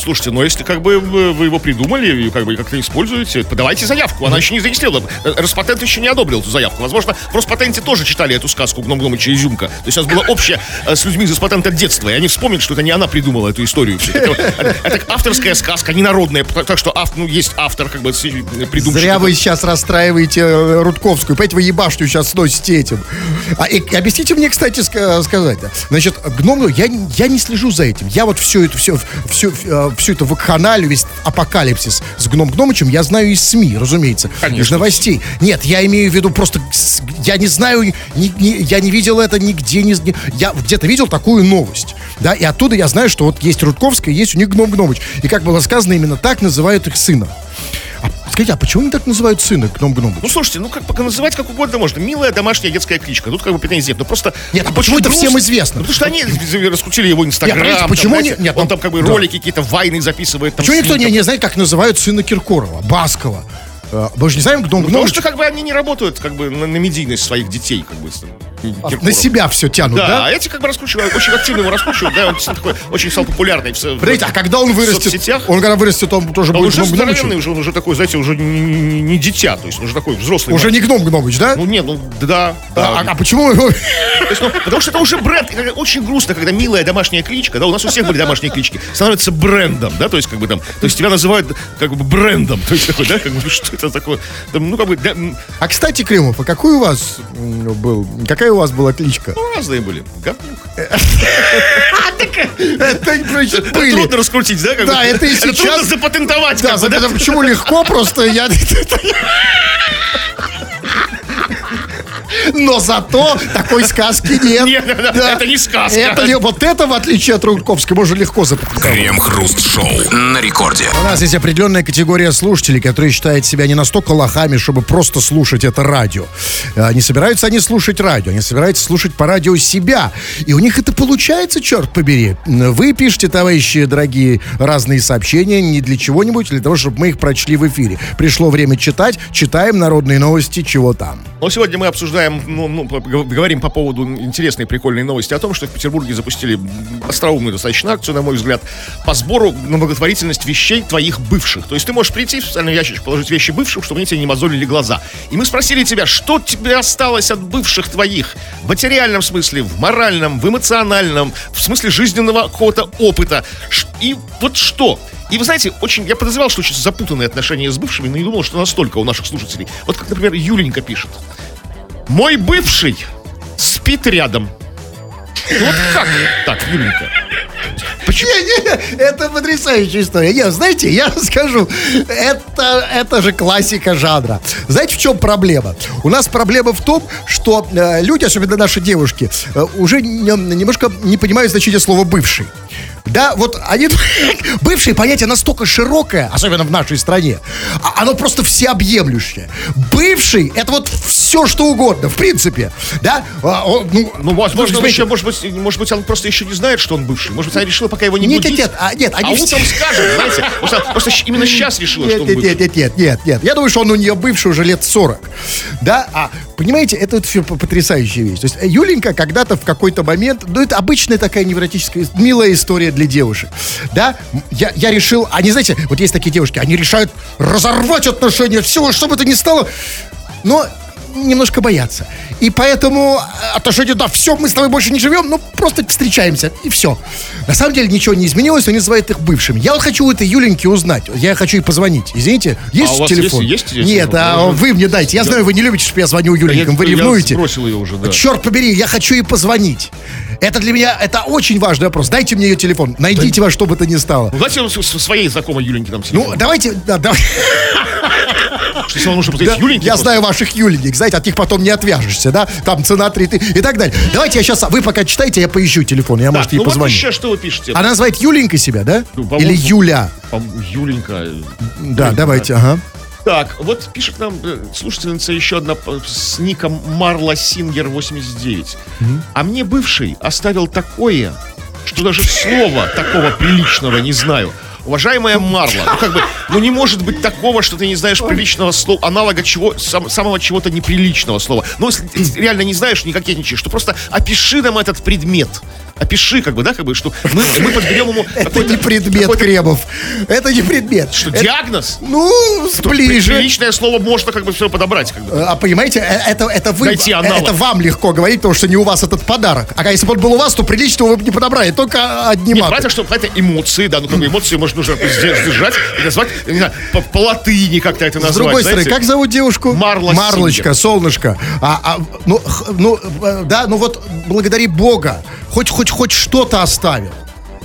[0.04, 4.26] Слушайте, но если как бы вы его придумали и как бы как-то используете, подавайте заявку.
[4.26, 5.08] Она еще не зарегистрирована.
[5.24, 6.82] Э, Роспатент еще не одобрил эту заявку.
[6.82, 9.68] Возможно, в Роспатенте тоже читали эту сказку «Гном Гномыч и Изюмка».
[9.68, 12.62] То есть у нас было общее э, с людьми из Роспатента детства, и они вспомнят,
[12.62, 13.98] что это не она придумала эту историю.
[14.14, 16.44] Это, это авторская сказка, не народная.
[16.44, 18.94] Так что ав- ну, есть автор, как бы, с- придумщик.
[19.02, 21.38] Зря вы сейчас расстраиваете э, Рудковскую.
[21.38, 23.04] Понимаете, вы ебашню сейчас сносите этим.
[23.58, 25.60] А, и, объясните мне, кстати, ска- сказать.
[25.90, 28.08] Значит, гном, я, не- я не слежу за этим.
[28.08, 28.98] Я вот все это, все,
[29.30, 34.30] все, э, всю эту вакханалию, весь апокалипсис с гном Гномычем я знаю из СМИ, разумеется.
[34.42, 34.62] Конечно.
[34.64, 35.22] Из новостей.
[35.42, 36.62] Нет, я имею в виду просто,
[37.24, 37.84] я не знаю,
[38.16, 39.84] ни- ни- я не видел это нигде.
[39.84, 39.96] Не-
[40.38, 41.96] я где-то видел такую новость.
[42.20, 45.00] Да, и оттуда я знаю, что вот есть Рудковская, есть у них гном Гномыч.
[45.22, 47.28] И как было сказано, именно так называют их сына.
[48.04, 50.18] А, скажите, а почему они так называют сына гном Гномыч?
[50.22, 52.00] Ну, слушайте, ну, как пока называть как угодно можно.
[52.00, 53.32] Милая домашняя детская кличка.
[53.32, 54.00] Тут как бы претензий нет.
[54.00, 54.34] Ну, просто...
[54.52, 55.28] Нет, а очень почему это грустно.
[55.30, 55.80] всем известно?
[55.80, 56.24] Ну, потому что они
[56.70, 57.64] раскрутили его инстаграм.
[57.64, 59.08] Нет, там, почему знаете, не- нет, он ну, там как бы да.
[59.08, 60.56] ролики какие-то, вайны записывает.
[60.56, 63.46] Там, Почему никто не, не знает, как называют сына Киркорова, Баскова?
[63.94, 65.10] Э, Мы же не знаем, гном Ну, Потому Гномыч.
[65.12, 68.10] что как бы они не работают как бы на, на медийность своих детей, как бы.
[68.12, 68.24] с-
[68.64, 69.04] Киркоров.
[69.04, 70.26] На себя все тянут, Да, да?
[70.28, 73.74] а эти как бы раскручивают, очень активно его раскручивают, да, он такой очень стал популярный.
[73.74, 75.44] в а когда он в вырастет, соцсетях?
[75.50, 78.18] он когда вырастет, он тоже А будет уже гном здоровенный, уже, он уже такой, знаете,
[78.18, 80.56] уже не, не- не дитя, то есть он уже такой взрослый.
[80.56, 80.88] Уже не мальчик.
[80.88, 81.56] гном Гномыч, да?
[81.58, 83.00] Ну нет, ну да, да.
[83.00, 83.70] а, а почему его...
[83.70, 85.50] То есть, ну, потому что это уже бренд.
[85.76, 89.32] Очень грустно, когда милая домашняя кличка, да, у нас у всех были домашние клички, становится
[89.34, 91.48] брендом, да, то есть как бы там, то есть тебя называют
[91.80, 94.20] как бы брендом, то есть такой, да, как бы что это такое,
[94.52, 98.08] Там, ну как бы, м, А, кстати, Кремов, а какой у вас был...
[98.28, 99.34] Какая у вас была кличка?
[99.36, 100.04] ну, разные были.
[100.24, 100.60] Говнюк.
[102.80, 103.92] Это значит, были.
[103.92, 104.76] трудно раскрутить, да?
[104.86, 106.78] Да, это и сейчас- трудно запатентовать, Да,
[107.10, 108.48] почему легко просто я...
[112.54, 114.66] Но зато такой сказки нет.
[114.66, 116.00] Нет, да, это не сказка.
[116.00, 118.84] Это ли- вот это, в отличие от Рудковской, можно легко запатентовать.
[118.94, 120.86] Крем-хруст-шоу на рекорде.
[121.02, 125.64] У нас есть определенная категория слушателей, которые считают себя не настолько лохами, чтобы просто слушать
[125.64, 126.26] это радио.
[126.76, 130.12] А, Не собираются они слушать радио, они собираются слушать по радио себя.
[130.46, 132.36] И у них это получается, черт побери.
[132.46, 137.18] Вы пишете, товарищи дорогие, разные сообщения не для чего-нибудь, а для того, чтобы мы их
[137.20, 137.98] прочли в эфире.
[138.18, 141.20] Пришло время читать, читаем народные новости, чего там.
[141.42, 145.68] Но сегодня мы обсуждаем, ну, ну, говорим по поводу интересной, прикольной новости о том, что
[145.68, 146.60] в Петербурге запустили
[147.08, 148.62] остроумную достаточно акцию, на мой взгляд,
[149.06, 151.68] по сбору на благотворительность вещей твоих бывших.
[151.68, 154.26] То есть ты можешь прийти в специальный ящичек, положить вещи бывших, чтобы они тебе не
[154.26, 155.02] мозолили глаза.
[155.32, 158.36] И мы спросили тебя, что тебе осталось от бывших твоих?
[158.64, 163.44] В материальном смысле, в моральном, в эмоциональном, в смысле жизненного какого-то опыта.
[164.02, 165.00] И вот что?
[165.32, 168.44] И вы знаете, очень, я подозревал, что очень запутанные отношения с бывшими, но не думал,
[168.44, 169.68] что настолько у наших слушателей.
[169.88, 171.10] Вот как, например, Юленька пишет.
[172.10, 172.98] Мой бывший
[173.58, 174.50] спит рядом.
[175.50, 176.08] Вот как
[176.46, 177.10] так, Юленька?
[178.06, 178.30] Почему?
[178.32, 180.32] Не-не, это потрясающая история.
[180.32, 181.68] Я, знаете, я скажу,
[182.08, 184.42] это, это же классика жанра.
[184.68, 185.76] Знаете, в чем проблема?
[186.04, 190.92] У нас проблема в том, что э, люди, особенно наши девушки, э, уже не- немножко
[191.04, 192.46] не понимают значение слова «бывший».
[193.06, 193.90] Да, вот они...
[194.62, 197.40] Бывшее понятие настолько широкое, особенно в нашей стране,
[197.82, 199.50] а оно просто всеобъемлющее.
[199.92, 202.72] Бывший— это вот все, что угодно, в принципе.
[203.02, 203.26] Да?
[203.42, 206.54] А, он, ну, Ну, возможно, он еще, может быть, может быть, он просто еще не
[206.54, 207.32] знает, что он бывший.
[207.32, 208.58] Может быть, она решила, пока его не Нет, будить.
[208.58, 210.46] нет, нет, а, нет, они а все- утром скажет, знаете.
[210.92, 212.50] Просто, именно сейчас решила, что Нет, он нет, бывший.
[212.52, 213.44] нет, нет, нет, нет, нет.
[213.44, 215.20] Я думаю, что он у нее бывший уже лет 40.
[215.82, 218.40] Да, а понимаете, это вот всё потрясающая вещь.
[218.40, 222.93] То есть э, Юленька когда-то в какой-то момент, ну это обычная такая невротическая, милая история
[222.94, 223.50] для девушек.
[223.94, 224.16] Да,
[224.52, 229.08] я, я решил, они, знаете, вот есть такие девушки, они решают разорвать отношения, все, что
[229.08, 229.68] бы это ни стало,
[230.44, 230.66] но
[231.16, 232.08] немножко боятся.
[232.40, 236.52] И поэтому э, отношения, да, все, мы с тобой больше не живем, ну, просто встречаемся,
[236.64, 236.98] и все.
[237.48, 239.60] На самом деле ничего не изменилось, они называют их бывшими.
[239.60, 242.12] Я вот хочу у этой Юленьки узнать, я хочу ей позвонить.
[242.16, 243.44] Извините, есть А у вас телефон?
[243.44, 244.20] есть- есть Нет, телефон?
[244.20, 245.16] а Ну, вы мне дайте.
[245.16, 247.36] Я знаю, вы не любите, чтобы я звоню Я- Юленькам, вы я ревнуете.
[247.36, 248.10] сбросил ее уже, да.
[248.12, 249.92] Черт побери, я хочу ей позвонить.
[250.44, 252.10] Это для меня, это очень важный вопрос.
[252.10, 254.26] Дайте мне ее телефон, найдите во что бы то ни стало.
[254.34, 256.38] Ну, давайте с- своей знакомой Юленьке там Ну, телефон.
[256.38, 257.14] давайте, да, да.
[258.88, 259.86] Что, нужно позвонить Юленьке?
[259.86, 260.04] Я просто?
[260.04, 262.46] знаю ваших Юленек, знаете, от них потом не отвяжешься, да?
[262.66, 263.96] Там цена 3 ты и так далее.
[264.14, 266.72] Давайте я сейчас, вы пока читайте, я поищу телефон, я, Так, может, ей ну вот
[266.74, 266.94] позвоню.
[266.94, 267.72] еще что вы пишете?
[267.74, 269.06] Она называет Юленькой себя, да?
[269.16, 270.10] Ну, Или Юля?
[270.72, 271.26] Юленька.
[271.80, 272.80] Да, давайте, ага.
[273.24, 278.78] Так, вот пишет нам э, слушательница еще одна с ником Марла Сингер 89.
[279.34, 281.34] А мне бывший оставил такое,
[281.86, 284.52] что даже слова такого приличного не знаю.
[284.86, 288.72] Уважаемая Марла, ну как бы, ну не может быть такого, что ты не знаешь приличного
[288.72, 291.64] слова, аналога чего, сам- самого чего-то неприличного слова.
[291.80, 295.48] Ну, если ты реально не знаешь, не кокетничаешь, то просто опиши нам этот предмет.
[296.04, 299.80] Опиши, как бы, да, как бы, что мы, мы подберем ему Это не предмет, Кремов.
[300.28, 301.14] Это не предмет.
[301.14, 302.00] Что, диагноз?
[302.02, 303.34] Ну, ближе.
[303.34, 305.12] Приличное слово можно как бы все подобрать.
[305.12, 305.44] Как бы.
[305.44, 308.84] А понимаете, э, это, это вы, э, это вам легко говорить, потому что не у
[308.84, 309.74] вас этот подарок.
[309.76, 312.54] А если бы он был у вас, то приличного вы бы не подобрали, только одни
[312.54, 316.28] Нет, понятно, что это эмоции, да, ну как бы эмоции можно сде- сдержать и назвать,
[316.48, 318.46] не знаю, по, по латыни как-то это С назвать.
[318.46, 319.74] другой стороны, как зовут девушку?
[319.74, 320.76] Марла Марлочка, Сингер.
[320.76, 321.38] солнышко.
[321.62, 322.42] А, а, ну,
[322.78, 327.12] ну, э, да, ну вот благодари Бога, хоть, хоть, хоть что-то оставил.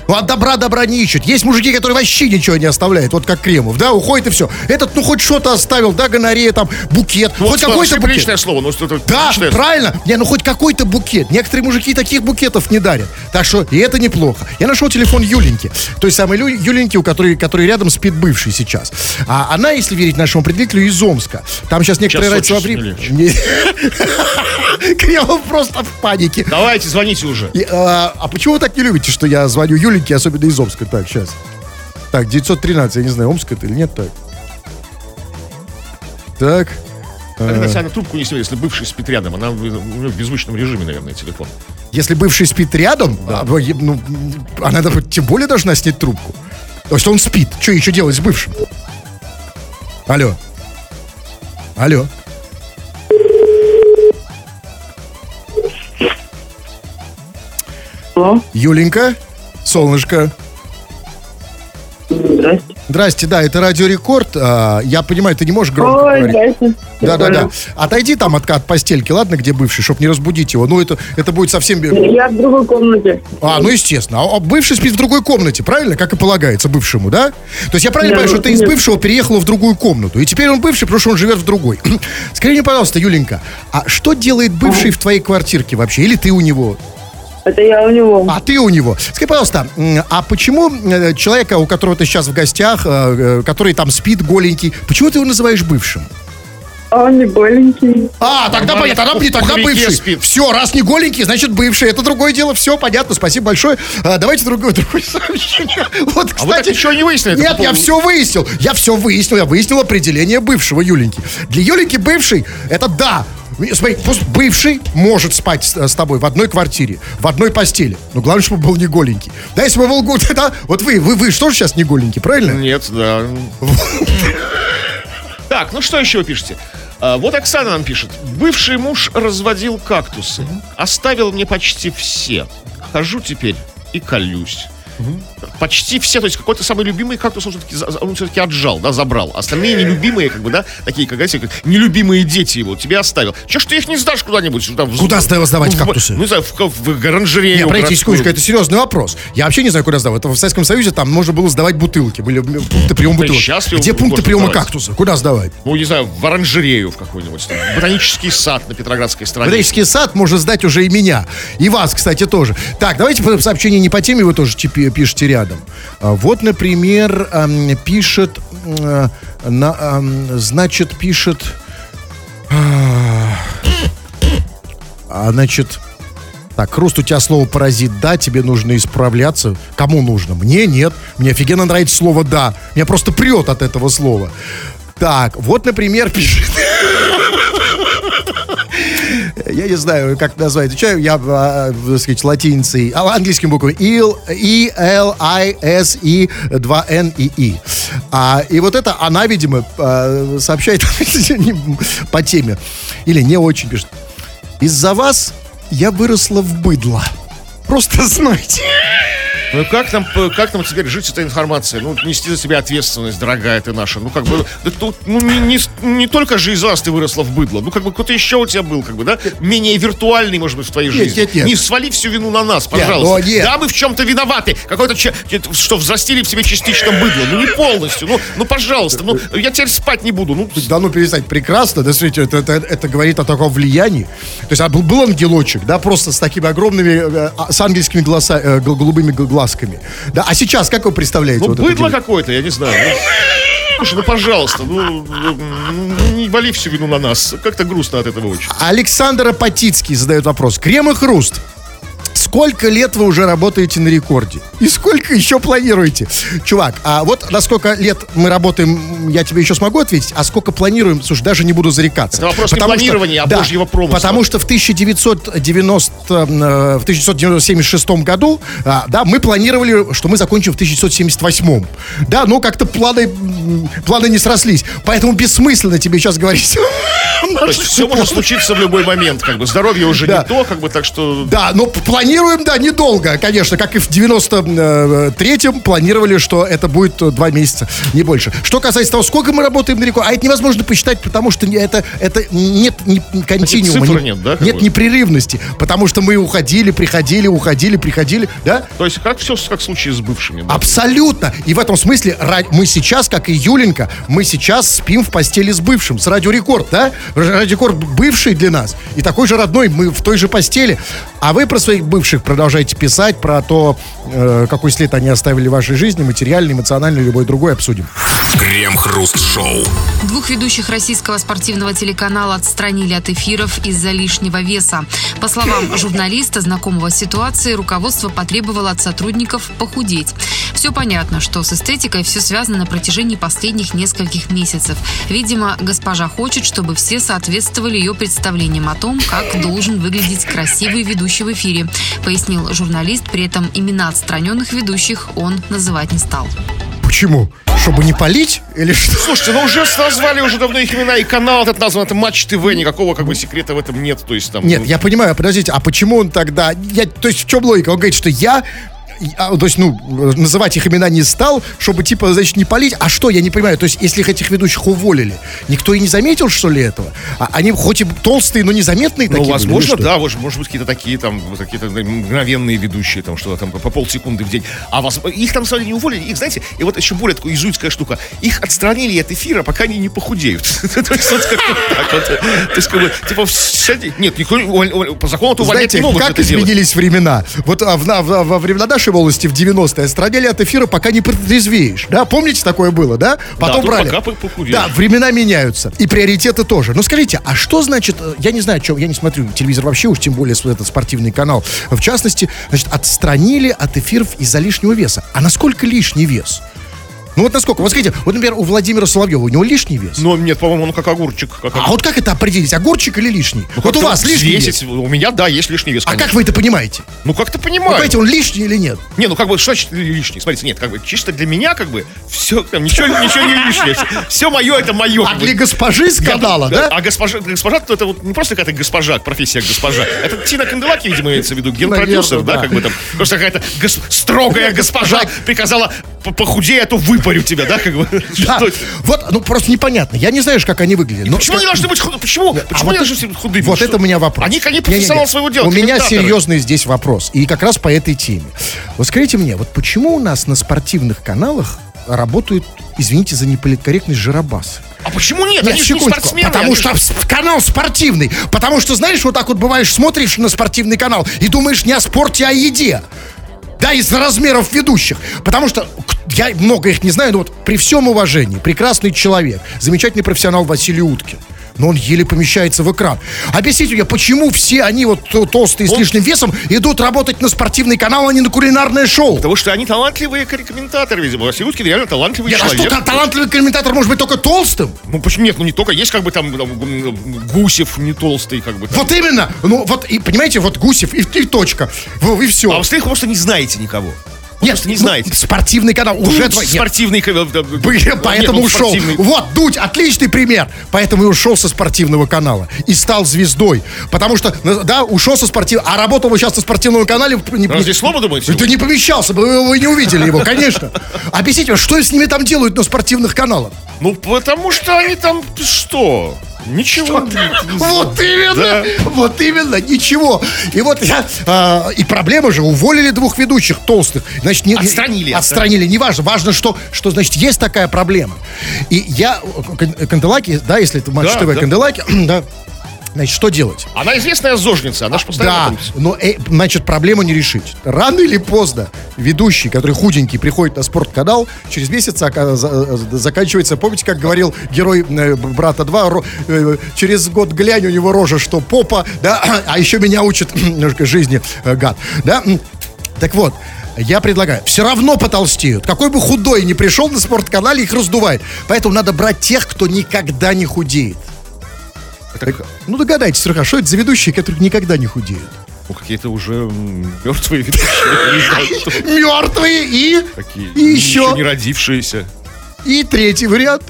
[0.09, 1.25] Ну, от добра добра не ищут.
[1.25, 4.49] Есть мужики, которые вообще ничего не оставляют, вот как Кремов, да, уходит и все.
[4.66, 8.05] Этот, ну, хоть что-то оставил, да, гонорея, там, букет, Ну, хоть какой-то букет.
[8.07, 9.51] приличное слово, ну что-то Да, личное.
[9.51, 9.94] правильно.
[10.07, 11.31] Не, ну хоть какой-то букет.
[11.31, 13.07] Некоторые мужики таких букетов не дарят.
[13.33, 14.47] Так что и это неплохо.
[14.59, 15.71] Я нашел телефон Юленьки.
[16.01, 18.90] Той самой Лю- Юленьки, у которой, которой рядом спит бывший сейчас.
[19.27, 21.42] А она, если верить нашему определителю, из Омска.
[21.68, 22.79] Там сейчас некоторые радио очень
[23.11, 26.47] Не- Кремов просто в панике.
[26.49, 27.51] Давайте, звоните уже.
[27.53, 30.87] И, а, а почему вы так не любите, что я звоню Юленьке, особенно из Омска?
[30.87, 31.31] Так, сейчас.
[32.13, 34.09] Так, 913, я не знаю, Омск это или нет, так.
[36.39, 36.69] Так.
[37.37, 41.13] Когда она трубку не снимет, если бывший спит рядом, она в, в беззвучном режиме, наверное,
[41.15, 41.47] телефон.
[41.93, 44.01] Если бывший спит рядом, а, ну,
[44.63, 46.35] она даже- тем более должна снять трубку.
[46.89, 47.49] То есть он спит.
[47.61, 48.53] Что еще делать с бывшим?
[50.07, 50.35] Алло.
[51.77, 52.07] Алло.
[58.17, 59.15] Алло, Юленька,
[59.69, 60.31] солнышко.
[62.09, 62.75] здрасте.
[62.89, 64.29] Здрасте, да, это Радио Рекорд.
[64.35, 66.57] А, я понимаю, ты не можешь громко Ой, говорить.
[66.57, 66.75] здрасте.
[67.03, 67.41] Да, да, да.
[67.41, 67.53] Понял.
[67.77, 70.67] Отойди там от, от постельки, ладно, где бывший, чтобы не разбудить его.
[70.67, 71.83] Ну, это, это будет совсем...
[71.83, 73.23] Я в другой комнате.
[73.43, 74.23] А, ну естественно.
[74.23, 75.97] А, а бывший спит в другой комнате, правильно?
[75.97, 77.29] Как и полагается бывшему, да?
[77.29, 80.19] То есть я правильно Да, понимаю, что ты из бывшего переехала в другую комнату.
[80.19, 81.79] И теперь он бывший, потому что он живет в другой.
[82.33, 86.03] Скажи мне, пожалуйста, Юленька, а что делает бывший в твоей квартирке вообще?
[86.05, 86.79] Или ты у него?
[87.49, 88.27] Это я у него.
[88.29, 88.97] А ты у него.
[88.99, 89.67] Скажи, пожалуйста,
[90.11, 94.25] а почему э, человека, у которого ты сейчас в гостях, э, э, который там спит
[94.25, 96.03] голенький, почему ты его называешь бывшим?
[96.91, 98.09] А он не голенький.
[98.19, 99.93] А, тогда Он понятно, тогда, не- тогда бывший.
[99.93, 100.23] спит.
[100.23, 101.91] Все, раз не голенький, значит бывший.
[101.91, 102.55] Это другое дело.
[102.55, 103.15] Все, понятно.
[103.15, 103.77] Спасибо большое.
[104.05, 105.87] А, давайте другое, другое сообщение.
[106.15, 107.39] Вот, А вы так кстати, ничего не выяснили?
[107.41, 108.49] Нет, по я все выяснил.
[108.61, 109.37] Я все выяснил.
[109.37, 111.21] Я выяснил определение бывшего Юленьки.
[111.51, 113.27] Для Юленьки бывший это да.
[113.73, 117.97] Смотри, пусть бывший может спать с, с тобой в одной квартире, в одной постели.
[118.14, 119.33] Но главное, чтобы был не голенький.
[119.57, 122.21] Да, если бы был голенький, да, вот вы, вы, вы что же сейчас не голенький,
[122.21, 122.53] правильно?
[122.53, 123.23] Нет, да.
[125.49, 126.59] Так, ну что еще вы пишете?
[127.01, 128.11] А, вот Оксана нам пишет.
[128.37, 130.47] Бывший муж разводил кактусы.
[130.77, 132.47] Оставил мне почти все.
[132.92, 133.57] Хожу теперь
[133.94, 134.66] и колюсь.
[135.59, 139.31] Почти все, то есть какой-то самый любимый кактус он все-таки, он все-таки отжал, да, забрал.
[139.35, 143.35] Остальные нелюбимые, как бы, да, такие, как, знаете, как нелюбимые дети его, тебе оставил.
[143.47, 144.71] Че ж ты их не сдашь куда-нибудь?
[144.77, 146.13] Там, в- Куда сдав- сдавать в- кактусы?
[146.15, 147.59] Ну, не знаю, в, в оранжерею.
[147.59, 149.17] Не, подождите, секундочку, это серьезный вопрос.
[149.35, 150.21] Я вообще не знаю, куда сдавать.
[150.21, 152.21] Это в Советском Союзе там можно было сдавать бутылки.
[152.21, 153.41] Были пункты приема Да бутылок.
[153.43, 154.65] щас Где можно пункты приема сдавать.
[154.65, 154.93] кактуса?
[154.93, 155.53] Куда сдавать?
[155.65, 157.47] Ну, не знаю, в оранжерею в какой-нибудь.
[157.49, 159.51] там, ботанический сад на Петроградской стороне.
[159.51, 161.27] Ботанический сад может сдать уже и меня.
[161.59, 162.57] И вас, кстати, тоже.
[162.81, 165.59] Так, давайте сообщение не по теме, вы тоже типи- пишете рядом.
[166.01, 167.29] А, Вот, например,
[167.85, 168.38] пишет,
[169.44, 171.44] ам, значит, пишет,
[175.09, 175.79] а, значит,
[176.59, 179.55] так, Хруст, у тебя слово паразит да, тебе нужно исправляться.
[179.77, 180.35] Кому нужно?
[180.35, 180.92] Мне нет.
[181.16, 182.53] Мне офигенно нравится слово да.
[182.74, 184.29] Меня просто прет от этого слова.
[184.98, 186.51] Так, вот, например, пишет.
[189.47, 190.67] Я не знаю, как назвать.
[190.67, 193.77] Отвечаю я, а, так сказать, латиницей, а, английским буквами.
[193.79, 197.55] E, L, I, S, E, 2 N и E.
[198.11, 200.83] А, и вот это она, видимо, а, сообщает
[202.11, 202.59] по теме.
[203.07, 203.88] Или не очень пишет.
[204.61, 205.33] Из-за вас
[205.71, 207.05] я выросла в быдло.
[207.67, 208.62] Просто знайте.
[209.55, 211.83] Ну как нам, п- как нам теперь жить с этой информацией?
[211.83, 213.99] Ну, нести за себя ответственность, дорогая ты наша.
[213.99, 217.23] Ну, как бы, да тут, ну, не, не, не только же из вас ты выросла
[217.23, 217.61] в быдло.
[217.61, 219.19] Ну, как бы, кто-то еще у тебя был, как бы, да?
[219.41, 221.21] Менее виртуальный, может быть, в твоей Нет, жизни.
[221.21, 221.47] нет, нет.
[221.47, 223.19] Не свали всю вину на нас, пожалуйста.
[223.27, 223.45] ну, нет.
[223.45, 224.55] Да, мы в чем-то виноваты.
[224.69, 224.95] Какой-то,
[225.55, 227.25] что взрастили в себе частично быдло.
[227.33, 228.07] Ну, не полностью.
[228.09, 229.03] Ну, ну, пожалуйста.
[229.03, 230.35] Ну, я теперь спать не буду.
[230.35, 234.05] Ну, Да ну перестать, прекрасно, да, смотрите, это, это, это говорит о таком влиянии.
[234.43, 238.03] То есть а был, был ангелочек, да, просто с такими огромными, э, а, с ангельскими
[238.03, 239.79] глаза, э, гол- голубыми г- глазками.
[240.12, 241.44] Да, а сейчас как вы представляете?
[241.44, 242.74] ну вот быдло какое-то, я не знаю.
[242.88, 242.96] Ну,
[243.77, 247.35] Слушай, ну, пожалуйста, ну, ну, не вали всю вину на нас.
[247.44, 248.51] Как-то грустно от этого очень.
[248.59, 250.59] Александр Апатицкий задает вопрос.
[250.59, 251.40] Крем и хруст.
[252.23, 254.41] Сколько лет вы уже работаете на рекорде?
[254.59, 256.09] И сколько еще планируете?
[256.45, 260.51] Чувак, а вот на сколько лет мы работаем, я тебе еще смогу ответить, а сколько
[260.51, 262.19] планируем, слушай, даже не буду зарекаться.
[262.19, 263.95] Это вопрос не Потому что- планирования, а да, божьего промысла.
[263.97, 270.53] Потому что в 1990, э, в 1976 году, а, да, мы планировали, что мы закончим
[270.55, 271.67] в 1978.
[272.09, 273.09] Да, но как-то планы,
[273.87, 274.65] планы не срослись.
[274.85, 276.59] Поэтому бессмысленно тебе сейчас говорить.
[277.39, 280.19] То есть все может случиться в любой момент, как бы здоровье уже Да.
[280.19, 281.25] не то, как бы так что.
[281.27, 281.67] Да, но
[282.09, 287.68] планируем, да, недолго, конечно, как и в 93-м планировали, что это будет э, два месяца,
[287.92, 288.33] не больше.
[288.42, 291.57] Что касается того, сколько мы работаем на рекорде, а это невозможно посчитать, потому что не-
[291.57, 293.87] это, это нет ни- континуума.
[293.87, 298.64] цифры не- нет, да, Нет непрерывности, потому что мы уходили, приходили, уходили, приходили, да?
[298.79, 300.42] То есть как все как в случае с бывшими.
[300.42, 300.55] да?
[300.55, 301.33] Абсолютно.
[301.47, 302.16] И в этом смысле
[302.53, 306.68] мы сейчас, как и Юленька, мы сейчас спим в постели с бывшим, с Радио Рекорд,
[306.71, 306.92] да?
[307.14, 308.77] Радио Рекорд бывший для нас.
[308.97, 310.79] И такой же родной, мы в той же постели.
[311.21, 315.53] А вы про своих бывших продолжаете писать, про то, э, какой след они оставили в
[315.53, 317.87] вашей жизни, материальный, эмоциональный, любой другой, обсудим.
[318.39, 319.65] Крем-хруст-шоу.
[320.05, 324.85] Двух ведущих российского спортивного телеканала отстранили от эфиров из-за лишнего веса.
[325.21, 330.15] По словам журналиста, знакомого с ситуацией, руководство потребовало от сотрудников похудеть.
[330.55, 334.77] Все понятно, что с эстетикой все связано на протяжении последних нескольких месяцев.
[335.09, 341.25] Видимо, госпожа хочет, чтобы все соответствовали ее представлениям о том, как должен выглядеть красивый ведущий
[341.25, 341.67] в эфире,
[342.05, 343.11] пояснил журналист.
[343.11, 346.27] При этом имена отстраненных ведущих он называть не стал.
[346.83, 347.31] Почему?
[347.61, 348.40] Чтобы не полить?
[348.57, 348.96] Или что?
[348.96, 352.42] Слушайте, ну уже назвали уже давно их имена, и канал этот назван, это Матч ТВ,
[352.55, 354.03] никакого как бы секрета в этом нет.
[354.07, 354.46] То есть там.
[354.46, 356.53] Нет, ну, я понимаю, подождите, а почему он тогда...
[356.72, 357.70] Я, то есть в чем логика?
[357.70, 358.42] Он говорит, что я...
[359.17, 359.79] а, То есть, ну,
[360.17, 362.75] называть их имена не стал, чтобы, типа, значит, не полить.
[362.79, 363.59] А что, я не понимаю.
[363.59, 365.15] То есть, если их этих ведущих уволили,
[365.49, 366.93] никто и не заметил, что ли, этого?
[367.19, 369.83] А они хоть и толстые, но незаметные Ну, такие были, возможно, что?
[369.83, 374.25] да, может, может быть, какие-то такие там, какие-то мгновенные ведущие, там, что-то там по полсекунды
[374.25, 374.45] в день.
[374.71, 376.03] А вас, их там, деле, не уволили.
[376.05, 377.99] Их, знаете, и вот еще более такая изуитская штука.
[378.21, 380.43] Их отстранили от эфира, пока они не похудеют.
[380.63, 382.07] То есть, вот как-то так вот.
[382.07, 383.27] То есть, как бы, типа,
[383.99, 387.25] нет, никто по закону увольнять не могут как изменились времена?
[387.45, 391.87] Вот а, во времена нашей волости в 90-е отстраняли от эфира, пока не протрезвеешь.
[391.90, 393.18] Да, помните, такое было, да?
[393.38, 393.90] Потом тут брали.
[393.90, 394.55] пока похудеешь.
[394.55, 395.72] Да, времена меняются.
[395.79, 396.74] И приоритеты тоже.
[396.74, 399.88] Но скажите, а что значит, э, я не знаю, что, я не смотрю телевизор вообще,
[399.88, 401.44] уж тем более этот спортивный канал.
[401.70, 405.05] В частности, значит, отстранили от эфиров из-за лишнего веса.
[405.12, 406.42] А насколько лишний вес?
[407.19, 407.63] Ну вот насколько?
[407.63, 409.99] Вот скажите, вот, например, у Владимира Соловьева, у него лишний вес?
[409.99, 411.29] Но нет, по-моему, он как огурчик.
[411.43, 412.55] Как а вот как это определить?
[412.55, 413.43] Огурчик или лишний?
[413.57, 414.63] вот у вас лишний взвесить.
[414.63, 414.71] вес?
[414.71, 416.07] У меня, да, есть лишний вес, А конечно.
[416.07, 416.83] как вы это понимаете?
[417.03, 417.73] Ну, как-то Вы понимаю.
[417.73, 418.79] понимаете, он лишний или нет?
[418.99, 420.21] Не, ну как бы, что значит лишний?
[420.21, 423.77] Смотрите, нет, как бы чисто для меня, как бы, все, там, ничего, ничего не лишнее.
[424.09, 425.05] Все мое, это мое.
[425.05, 426.69] А для госпожи с Я- канала, да?
[426.69, 429.83] А госпожа, госпожа, то это вот не просто какая-то госпожа, профессия госпожа.
[429.83, 432.71] Это Тина Канделаки, видимо, имеется в виду, генпродюсер, да, как бы там.
[432.95, 433.43] Просто какая-то
[433.89, 435.73] строгая госпожа приказала
[436.05, 436.77] «П- похудей, а то
[437.09, 437.88] выпарю тебя, да, как бы.
[438.18, 438.38] Да.
[438.85, 439.97] Вот, ну просто непонятно.
[439.97, 441.09] Я не знаю, как они выглядели.
[441.09, 442.01] Но Почему как- они должны быть худыми?
[442.01, 442.35] Почему?
[442.35, 443.42] Почему А они вот должны быть худыми?
[443.44, 443.64] Вот Что?
[443.66, 444.27] это у меня вопрос.
[444.27, 444.62] Они, они Не-не-не.
[444.62, 445.47] профессионалы своего дела.
[445.47, 447.11] У меня серьезный здесь вопрос.
[447.12, 448.25] И как раз по этой теме.
[448.77, 452.44] Вот скажите мне, вот почему у нас на спортивных каналах работают,
[452.77, 454.61] извините за неполиткорректность, жиробасы?
[454.85, 455.42] А почему нет?
[455.42, 456.29] Нет, они же не спортсмены.
[456.29, 458.11] потому они что же- канал спортивный.
[458.31, 461.81] Потому что, знаешь, вот так вот бываешь, смотришь на спортивный канал и думаешь не о
[461.81, 462.83] спорте, а о еде.
[463.61, 464.99] Да, из-за размеров ведущих.
[465.25, 465.68] Потому что
[466.12, 470.83] я много их не знаю, но вот при всем уважении, прекрасный человек, замечательный профессионал Василий
[470.83, 471.18] Уткин.
[471.59, 472.99] Но он еле помещается в экран.
[473.33, 477.29] Объясните мне, почему все они вот то- толстые с Он- лишним весом идут работать на
[477.29, 479.16] спортивный канал, а не на кулинарное шоу?
[479.16, 481.25] Потому что они талантливые комментаторы, видимо.
[481.27, 482.66] Василий Уткин реально талантливый Нет, а человек.
[482.68, 484.71] что, та- талантливый комментатор может быть только толстым?
[484.87, 485.37] Ну почему нет?
[485.38, 486.49] Ну не только есть как бы там, там,
[487.33, 488.68] Гусев не толстый, как бы.
[488.68, 488.79] Там.
[488.79, 489.31] Вот именно.
[489.42, 491.71] Ну, вот, и, понимаете, вот Гусев и, и точка.
[492.23, 492.51] И все.
[492.51, 493.92] А вы остальных просто не знаете никого.
[494.40, 495.14] Нет, просто не ну, знаете.
[495.14, 497.03] спортивный канал уже твой- спортивный.
[498.03, 498.74] поэтому ушел.
[498.96, 500.48] Вот, Дудь, отличный пример.
[500.70, 502.48] Поэтому и ушел со спортивного канала.
[502.66, 503.62] И стал звездой.
[503.90, 505.72] Потому что, ну, да, ушел со спортивного...
[505.72, 507.18] А работал сейчас на спортивном канале...
[507.48, 508.33] Разве слово думаете?
[508.33, 510.70] Это не помещался бы, вы, вы не увидели его, конечно.
[511.12, 513.53] Объясните, что с ними там делают на спортивных каналах?
[513.81, 516.16] Ну потому что они там что?
[516.49, 517.01] Ничего.
[517.59, 520.23] Вот именно, вот именно, ничего.
[520.53, 524.03] И вот я, а, и проблема же, уволили двух ведущих толстых.
[524.23, 526.05] Значит, не, Отстранили, Отстранили, неважно.
[526.05, 528.17] Важно, что, что, значит, есть такая проблема.
[528.71, 529.21] И я,
[529.59, 531.39] Кан- Канделаки, да, если это Матч ТВ.
[531.39, 532.23] Канделаки, да,
[532.94, 533.66] Значит, что делать?
[533.74, 535.51] Она известная зожница, она же постоянно...
[535.51, 537.55] Да, но, э, значит, проблему не решить.
[537.64, 543.98] Рано или поздно ведущий, который худенький, приходит на спортканал, через месяц э, заканчивается, помните, как
[543.98, 548.85] говорил герой э, «Брата 2», ро- э, через год глянь, у него рожа, что попа,
[549.03, 552.22] да, а еще меня учит немножко жизни э, гад, да.
[552.98, 553.35] Так вот,
[553.77, 555.66] я предлагаю, все равно потолстеют.
[555.66, 558.22] Какой бы худой ни пришел на спортканале, их раздувает.
[558.48, 560.96] Поэтому надо брать тех, кто никогда не худеет.
[562.21, 565.31] Это Ну, догадайтесь, Руха, что это за ведущие, которые никогда не худеют?
[565.69, 566.33] ну, какие-то уже
[567.05, 569.01] мертвые ведущие.
[569.01, 570.03] Мертвые и...
[570.15, 570.49] такие.
[570.55, 571.13] И еще...
[571.15, 572.05] не родившиеся.
[572.65, 573.65] И третий вариант.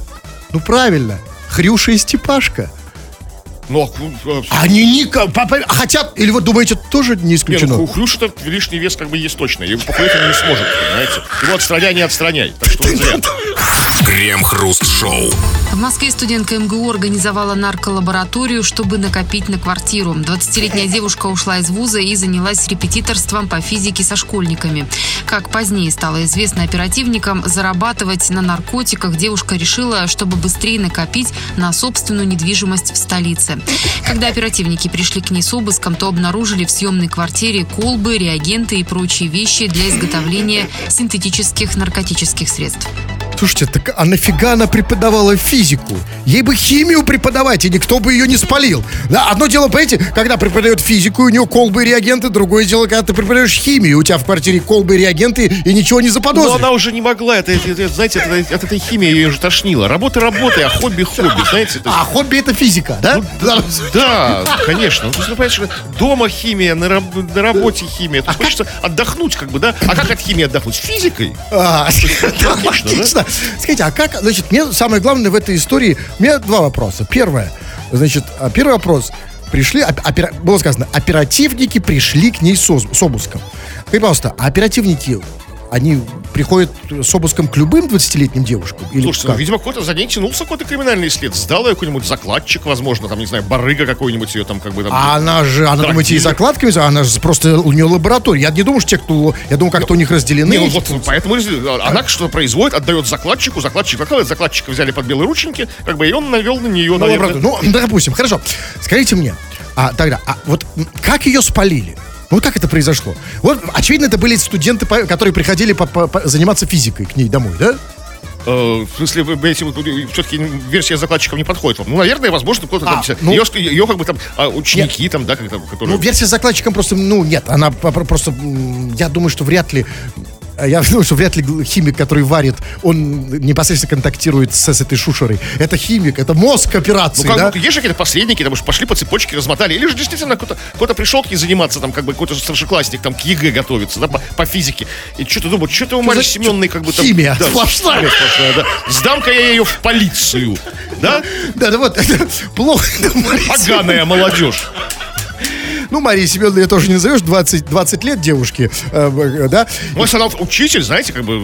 [0.53, 1.19] Ну, правильно.
[1.49, 2.71] Хрюша и Степашка.
[3.69, 3.89] Ну, а,
[4.25, 5.29] ну, а, Они никак...
[5.69, 6.19] Хотят...
[6.19, 7.77] Или вы думаете, тоже не Не, исключено?
[7.77, 9.65] ну, Хрюша-то лишний вес как бы есть точно.
[9.65, 11.23] Его похудеть он не сможет, понимаете?
[11.43, 12.55] Его отстраняй, не отстраняй.
[12.59, 13.19] Так что он зря.
[14.07, 15.35] Крем-хруст-шоу.
[15.79, 20.13] В Москве студентка МГУ организовала нарколабораторию, чтобы накопить на квартиру.
[20.13, 24.89] 20-летняя девушка ушла из вуза и занялась репетиторством по физике со школьниками.
[25.25, 32.27] Как позднее стало известно оперативникам, зарабатывать на наркотиках девушка решила, чтобы быстрее накопить на собственную
[32.27, 33.61] недвижимость в столице.
[34.05, 38.83] Когда оперативники пришли к ней с обыском, то обнаружили в съемной квартире колбы, реагенты и
[38.83, 42.89] прочие вещи для изготовления синтетических наркотических средств.
[43.39, 45.97] Слушайте, так а нафига она преподавала физику?
[46.27, 48.83] Ей бы химию преподавать, и никто бы ее не спалил.
[49.09, 53.03] Да, одно дело, понимаете, когда преподает физику, у нее колбы и реагенты, другое дело, когда
[53.03, 56.57] ты преподаешь химию, у тебя в квартире колбы и реагенты, и ничего не Но заподозришь.
[56.57, 57.37] она уже не могла.
[57.39, 59.87] Это, это- это, знаете, это- от этой химии ее уже тошнило.
[59.87, 61.79] Работа работа, а хобби хобби, знаете?
[61.79, 63.23] то есть- А хобби это физика, да?
[63.41, 63.63] Да.
[63.95, 65.11] Да, конечно.
[65.17, 65.61] Ну, ну, понимаешь,
[65.99, 68.23] дома химия, на, раб- на работе химия.
[68.23, 69.75] То есть хочется отдохнуть, как бы, да?
[69.87, 70.75] А как от химии отдохнуть?
[70.75, 71.35] Физикой?
[71.53, 71.89] А,
[72.45, 73.25] Логично, да?
[73.59, 77.07] Скажите, а как, значит, мне самое главное в этой истории, у меня два вопроса.
[77.09, 77.51] Первое,
[77.93, 79.11] значит, а, первый вопрос.
[79.53, 83.41] Пришли, оп- опера- было сказано, оперативники пришли к ней с, с обыском.
[83.83, 85.19] Скажите, пожалуйста, а оперативники,
[85.71, 86.01] они
[86.33, 86.71] приходят
[87.03, 88.87] с обыском к любым 20-летним девушкам?
[88.93, 89.41] Или Слушайте, ну, как?
[89.41, 91.35] видимо, какой-то за ней тянулся какой-то криминальный след.
[91.35, 94.93] Сдал ее какой-нибудь закладчик, возможно, там, не знаю, барыга какой-нибудь ее там, как бы там.
[94.95, 98.43] А она же, она, Да, думаете, и закладками, она же просто, у нее лаборатория.
[98.43, 100.53] Я не думаю, что те, кто, я думаю, как-то у них разделены.
[100.53, 101.07] Не, ну вот, функции.
[101.07, 105.97] поэтому и- она что-то производит, отдает закладчику, закладчик закладывает, закладчика взяли под белые рученьки, как
[105.97, 107.35] бы, и он навел на нее, Ну, наверное.
[107.35, 108.41] ну, допустим, хорошо.
[108.81, 109.35] Скажите мне,
[109.77, 110.65] а тогда, а вот
[111.03, 111.97] как ее спалили?
[112.31, 113.15] Ну, как это произошло?
[113.43, 117.55] Вот, очевидно, это были студенты, которые приходили по- по- по- заниматься физикой к ней домой,
[117.59, 117.75] да?
[118.47, 120.37] Э, в смысле, вы, все-таки
[120.71, 121.91] версия закладчиков не подходит вам.
[121.91, 125.25] Ну, наверное, возможно, кто-то А, там, ну- ее, ее как бы там а, ученики там,
[125.27, 125.97] да, как там, которые...
[125.97, 128.33] Ну, версия с закладчиком просто, ну, нет, она просто,
[128.97, 129.87] я думаю, что вряд ли,
[130.67, 135.39] я думаю, что вряд ли химик, который варит, он непосредственно контактирует с, с этой шушерой.
[135.59, 137.53] Это химик, это мозг Ну, операции, как, да?
[137.55, 139.75] ну, есть же какие-то посредники, там уж пошли по цепочке, размотали.
[139.75, 143.15] Или же действительно кто-то, кто-то пришел к ней заниматься, там, как бы какой-то старшеклассник, там,
[143.15, 144.87] к ЕГЭ готовится, да, по, по физике.
[145.17, 147.05] И что-то думаю, что-то у Марии Семеновной как бы там...
[147.05, 147.99] химия да, сплошная.
[147.99, 148.65] химия сплошная, да.
[148.91, 150.57] Сдам-ка я ее в полицию,
[151.01, 151.23] да?
[151.55, 152.87] Да, да, вот, это плохо.
[153.49, 154.69] Поганая молодежь.
[155.91, 159.11] Ну, Мария Семеновна, я тоже не назовешь, 20, 20 лет девушки, э,
[159.45, 159.67] э, да?
[159.95, 161.37] Ну, если она учитель, знаете, как бы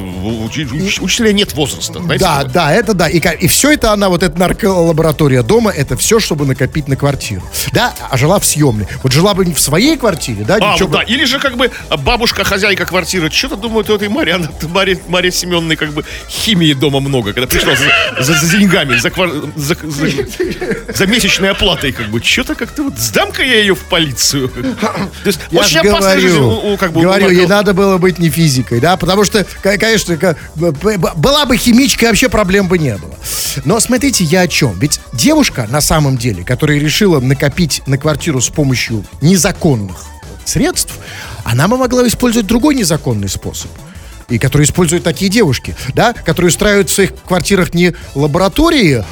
[0.47, 2.01] учи- уч- учителя нет возраста.
[2.03, 3.09] знаете, Да, да, это да.
[3.09, 7.43] И, и все это она, вот эта нарколаборатория дома, это все, чтобы накопить на квартиру.
[7.73, 8.87] Да, а жила в съемной.
[9.03, 11.05] Вот жила бы не в своей квартире, да, А, ничего вот да.
[11.05, 14.99] бы- Или же как бы бабушка, хозяйка квартиры, что-то думают у этой Марии, она, Мария,
[15.09, 19.53] Мария Семеновной как бы химии дома много, когда пришла за, за- за деньгами, за, квар-
[19.57, 24.24] за, за- за месячной оплатой, как бы, что-то как-то вот, сдам-ка я ее в полицию.
[24.33, 27.75] То есть, Я очень ж опасная жизнь говорю, у, у, как бы, говорю, ей надо
[27.75, 32.79] было быть не физикой, да, потому что, ко- конечно, была бы химичкой, вообще проблем бы
[32.79, 33.15] не было.
[33.65, 34.79] Но смотрите, я о чем?
[34.79, 39.97] Ведь девушка, на самом деле, которая решила накопить на квартиру с помощью незаконных
[40.45, 40.93] средств,
[41.45, 43.71] она бы могла использовать другой незаконный способ.
[44.31, 49.05] И которые используют такие девушки, да, которые устраивают в своих квартирах не лаборатории,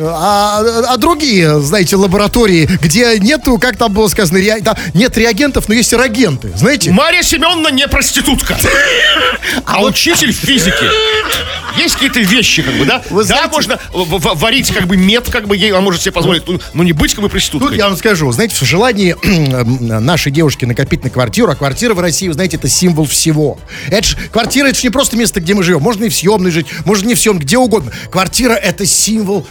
[0.00, 5.68] а, а другие, знаете, лаборатории, где нету, как там было сказано, ре- там нет реагентов,
[5.68, 6.90] но есть эрогенты, знаете?
[6.90, 8.56] Мария Семеновна не проститутка,
[9.64, 10.84] а учитель физики.
[11.78, 13.02] Есть какие-то вещи, как бы, да?
[13.10, 16.42] Вы да, знаете- можно варить, как бы, мед, как бы, ей, она может себе позволить,
[16.48, 17.68] ну, ну, не быть, как бы, проституткой.
[17.70, 19.14] Тут я вам скажу, знаете, в желании
[20.00, 23.58] нашей девушки накопить на квартиру, а квартира в России, вы знаете, это символ всего.
[23.88, 25.80] Это ж, квартира, это же не просто место, где мы живем.
[25.80, 27.92] Можно и в съемной жить, можно не в съемной, где угодно.
[28.10, 29.46] Квартира это символ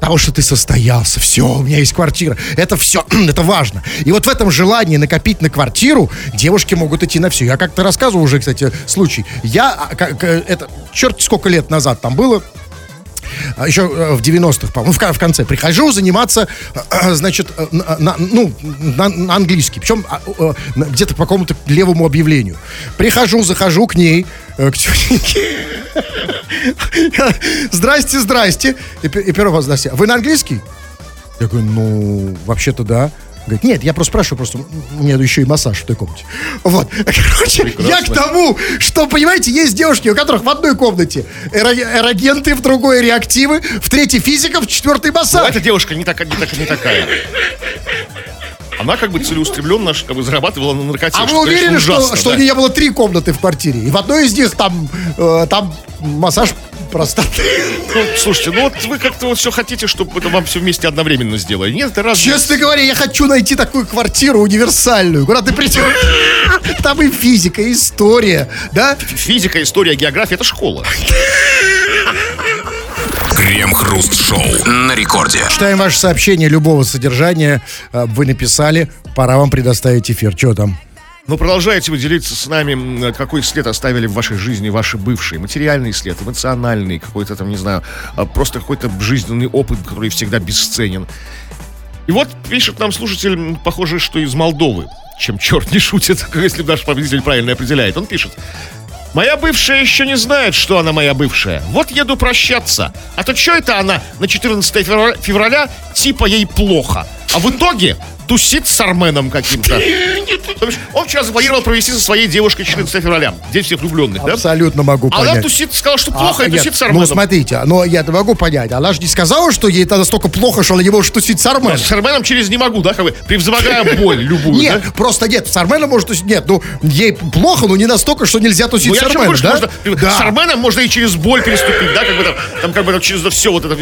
[0.00, 1.20] того, что ты состоялся.
[1.20, 2.36] Все, у меня есть квартира.
[2.56, 3.82] Это все, это важно.
[4.04, 7.44] И вот в этом желании накопить на квартиру девушки могут идти на все.
[7.44, 9.24] Я как-то рассказывал уже, кстати, случай.
[9.42, 12.42] Я, а, э, это, черт сколько лет назад там было,
[13.66, 19.08] еще э, в 90-х, по-моему, в, конце, прихожу заниматься, э, э, значит, на, ну, на,
[19.08, 20.20] на английский, причем а,
[20.76, 22.56] где-то по какому-то левому объявлению.
[22.96, 24.26] Прихожу, захожу к ней,
[24.56, 25.40] к тетеньке.
[27.72, 28.76] Здрасте, здрасте.
[29.02, 29.90] И, и первый вопрос, здрасте.
[29.92, 30.60] Вы на английский?
[31.38, 33.10] Я говорю, ну, вообще-то да.
[33.46, 36.24] Говорит, нет, я просто спрашиваю, просто у меня еще и массаж в той комнате.
[36.62, 36.88] Вот.
[37.38, 42.54] Короче, я к тому, что, понимаете, есть девушки, у которых в одной комнате эро- эрогенты,
[42.54, 45.48] в другой реактивы, в третьей физика, в четвертой Но массаж.
[45.48, 47.06] эта девушка не, такая, не, так- не такая.
[48.78, 51.16] Она как бы целеустремленно как бы, зарабатывала на наркоте.
[51.18, 52.36] А вы что, конечно, уверены, что, ужасно, что да.
[52.36, 53.80] у нее было три комнаты в квартире?
[53.80, 54.88] И в одной из них там,
[55.18, 56.54] э, там массаж
[56.90, 57.42] простаты.
[57.94, 61.38] Ну, слушайте, ну вот вы как-то вот все хотите, чтобы это вам все вместе одновременно
[61.38, 61.72] сделали.
[61.72, 62.32] Нет, это разные...
[62.34, 65.84] Честно говоря, я хочу найти такую квартиру универсальную, куда ты придешь.
[66.82, 68.96] Там и физика, и история, да?
[68.96, 70.84] Физика, история, география— это школа.
[73.36, 75.40] Крем-хруст-шоу на рекорде.
[75.50, 77.62] Читаем ваше сообщение любого содержания.
[77.92, 80.34] э, Вы написали, пора вам предоставить эфир.
[80.36, 80.78] Что там?
[81.26, 85.38] Но продолжаете вы делиться с нами, какой след оставили в вашей жизни ваши бывшие.
[85.38, 87.82] Материальный след, эмоциональный, какой-то там, не знаю,
[88.16, 91.06] а, просто какой-то жизненный опыт, который всегда бесценен.
[92.06, 94.86] И вот пишет нам слушатель, похоже, что из Молдовы,
[95.20, 97.96] чем черт не шутит, если наш победитель правильно определяет.
[97.96, 98.32] Он пишет.
[99.12, 101.62] Моя бывшая еще не знает, что она моя бывшая.
[101.70, 102.92] Вот еду прощаться.
[103.16, 107.06] А то что это она на 14 февраля, февраля типа ей плохо.
[107.32, 107.96] А в итоге
[108.30, 109.76] тусит с Арменом каким-то.
[110.92, 113.34] Он вчера запланировал провести со своей девушкой 14 февраля.
[113.52, 114.34] День всех влюбленных, да?
[114.34, 115.42] Абсолютно могу А она понять.
[115.42, 117.06] тусит, сказала, что плохо, А, и нет, тусит с Ну, Арменом.
[117.08, 118.70] смотрите, но я это могу понять.
[118.70, 121.46] Она же не сказала, что ей это настолько плохо, что она не может тусить с
[121.46, 121.76] Арменом.
[121.76, 124.90] С Арменом через не могу, да, как бы, превзмогая боль любую, Нет, да?
[124.92, 126.24] просто нет, с Арменом может тусить.
[126.24, 129.50] Нет, ну, ей плохо, но не настолько, что нельзя тусить Ну, с Арменом, да?
[129.58, 129.70] можно,
[130.00, 130.10] Да.
[130.16, 133.00] С Арменом можно и через боль переступить, да, как бы там, там как бы там
[133.00, 133.76] через все вот это.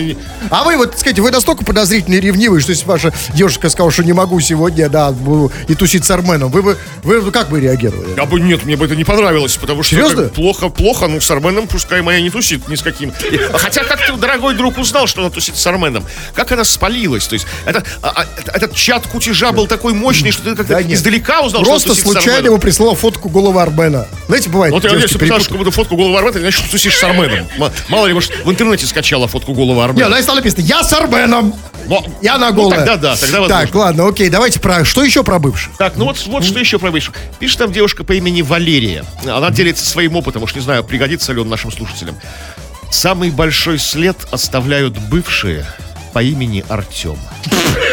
[0.49, 4.05] А вы вот, скажите, вы настолько подозрительные и ревнивые, что если ваша девушка сказала, что
[4.05, 8.09] не могу сегодня, да, буду и тусить с Арменом, вы бы, вы как бы реагировали?
[8.16, 10.24] Я бы нет, мне бы это не понравилось, потому что Серьезно?
[10.28, 13.12] плохо, плохо, ну с Арменом пускай моя не тусит ни с каким.
[13.55, 16.05] Хотя как ты, дорогой друг, узнал, что она тусит с Арменом?
[16.34, 17.26] Как она спалилась?
[17.26, 20.74] То есть это, а, а, это- этот чат кутежа был такой мощный, что ты как-то
[20.74, 20.93] Да нет.
[20.99, 24.07] издалека узнал, Просто что она с случайно ему прислала фотку головы Армена.
[24.28, 25.49] Знаете, бывает, Вот я девушки если перепутают.
[25.49, 27.47] какую-то фотку головы Армена, значит, что тусишь с Арменом.
[27.89, 30.09] Мало ли, может, в интернете скачала фотку головы Армена.
[30.09, 31.55] ну и стало написано, я с Арменом.
[31.86, 32.78] Но- Я на ну, голая.
[32.80, 33.78] тогда да, тогда Так, возможно.
[33.80, 34.85] ладно, окей, давайте про...
[34.85, 35.76] Что еще про бывших?
[35.76, 37.14] Так, ну вот, вот что еще про бывших.
[37.39, 39.05] Пишет там девушка по имени Валерия.
[39.24, 42.16] Она делится своим опытом, уж не знаю, пригодится ли он нашим слушателям.
[42.91, 45.66] Самый большой след оставляют бывшие
[46.12, 47.18] по имени Артем.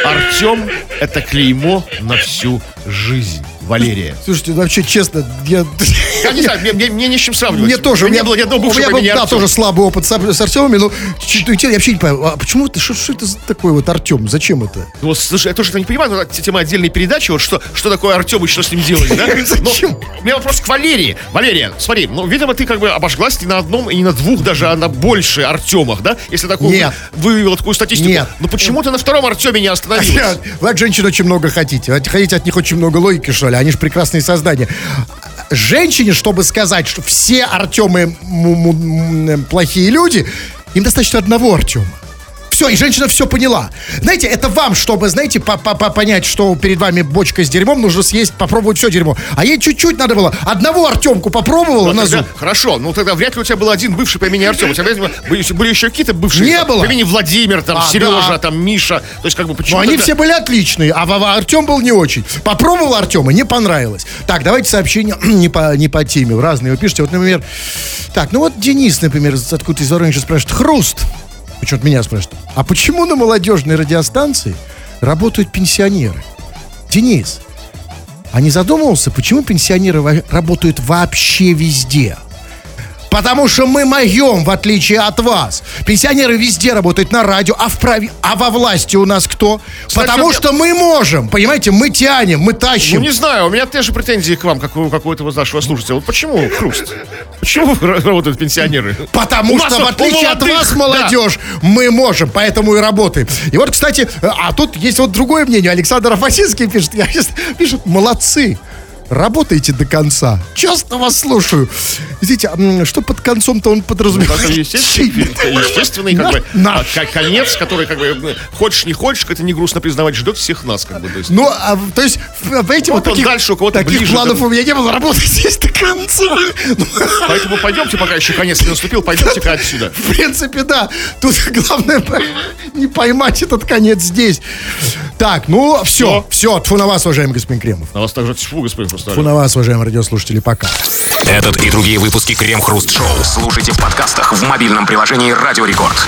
[0.05, 0.69] Артем—
[0.99, 3.45] это клеймо на всю жизнь.
[3.68, 4.16] Валерия.
[4.24, 5.66] Слушайте, ну, вообще, честно, я...
[6.24, 7.66] Я не знаю, мне, мне- мне не с чем сравнивать.
[7.66, 10.11] Мне тоже, у меня, было ни одного у меня был, да, тоже слабый опыт с,
[10.11, 10.91] с Артемами, но
[11.26, 14.28] чуть я вообще не понимаю, а почему это, что, что это за такое вот Артем,
[14.28, 14.80] зачем это?
[15.01, 17.61] Ну, вот, слушай, я тоже это не понимаю, но это тема отдельной передачи, вот что,
[17.74, 19.26] что такое Артем и что с ним делать, да?
[19.45, 19.91] Зачем?
[19.91, 21.18] Но у меня вопрос к Валерии.
[21.34, 24.41] Валерия, смотри, ну, видимо, ты как бы обожглась не на одном и не на двух
[24.43, 26.18] даже, а на больше Артемах, да?
[26.30, 26.93] Если такую Нет.
[27.13, 28.09] вывела такую статистику.
[28.09, 28.28] Нет.
[28.39, 30.38] Ну, почему ты на втором Артеме не остановилась?
[30.61, 31.93] Вы от женщин очень много хотите.
[31.93, 33.55] От- Хотите от них очень много логики, что ли?
[33.58, 34.68] Они же прекрасные создания.
[35.51, 38.16] Женщине, чтобы сказать, что все Артемы
[39.49, 40.26] плохие люди,
[40.74, 41.86] им достаточно одного Артема.
[42.56, 43.70] Все, и женщина все поняла.
[44.01, 47.82] Знаете, это вам, чтобы, знаете, по- по- по- понять, что перед вами бочка с дерьмом,
[47.82, 49.18] нужно съесть, попробовать все дерьмо.
[49.36, 50.34] А ей чуть-чуть надо было.
[50.43, 54.20] Одного Артемку попробовала Ну, тогда- хорошо, ну тогда вряд ли у тебя был один бывший
[54.20, 54.70] по имени Артем.
[54.70, 54.86] У тебя
[55.30, 56.80] были, были еще какие-то бывшие Не там, было.
[56.80, 58.38] по имени Владимир, там, А, Сережа, да.
[58.38, 58.99] там, Миша.
[59.22, 61.91] То есть, как бы, почему Но они все были отличные, а Вова Артем был не
[61.91, 62.24] очень.
[62.45, 64.06] Попробовал Артема, не понравилось.
[64.28, 66.39] Так, давайте сообщения не по, не по теме.
[66.39, 67.01] Разные вы пишете.
[67.03, 67.43] Вот, например,
[68.14, 70.56] так, ну вот Денис, например, откуда из Воронежа спрашивает.
[70.56, 70.99] Хруст.
[71.60, 72.38] Почему-то меня спрашивает.
[72.56, 74.56] А почему на молодежной радиостанции
[75.01, 76.24] работают пенсионеры?
[76.89, 77.39] Денис,
[78.32, 82.18] а не задумывался, почему пенсионеры работают вообще везде?
[83.16, 85.63] Потому что мы моем, в отличие от вас.
[85.86, 88.11] Пенсионеры везде работают на радио, а, в прави...
[88.22, 89.61] а во власти у нас кто?
[89.88, 91.30] Кстати, Потому что мы можем.
[91.30, 93.01] Понимаете, мы тянем, мы Ну, тащим.
[93.01, 95.95] не знаю, у меня те же претензии к вам, как у какого-то вот нашего слушателя.
[95.95, 96.93] Вот почему, Хруст?
[97.39, 98.97] Почему работают пенсионеры?
[99.13, 100.76] Потому У что, в отличие от вас, да.
[100.76, 103.28] молодежь, мы можем, поэтому и работаем.
[103.49, 105.72] И вот, кстати, а тут есть вот другое мнение.
[105.72, 106.91] Александр Афасинский пишет,
[107.57, 108.57] пишет, молодцы.
[109.10, 110.39] Работайте до конца.
[110.56, 111.70] Честно вас слушаю.
[112.22, 114.41] Видите, а, что под концом-то он Ну, подразумевает?
[114.41, 115.08] как естественный,
[115.62, 119.53] естественный как бы, На- а, ко- конец, который, как бы, хочешь не хочешь, это не
[119.53, 121.30] грустно признавать, ждет всех нас, как бы, то есть.
[121.30, 124.38] Ну, а, то есть, в- понимаете, вот кого-то таких, дальше, у кого-то таких ближе, планов
[124.39, 124.47] там.
[124.47, 124.91] у меня не было.
[124.91, 126.24] Работать здесь до конца.
[126.78, 126.86] Ну,
[127.28, 129.91] Поэтому пойдемте, пока еще конец не наступил, пойдемте-ка отсюда.
[129.95, 130.89] В принципе, да.
[131.22, 132.03] Тут главное
[132.74, 134.41] не поймать этот конец здесь.
[135.18, 136.28] Так, ну, все, Всё.
[136.30, 136.60] все.
[136.60, 137.93] Тфу на вас, уважаемый господин Кремов.
[137.93, 139.25] На вас также тьфу, господин Тфу Хрусталев.
[139.25, 140.67] на вас, уважаемые радиослушатели, пока.
[141.25, 146.07] Этот и другие выпуски Крем Хруст Шоу слушайте в подкастах в мобильном приложении Радио Рекорд.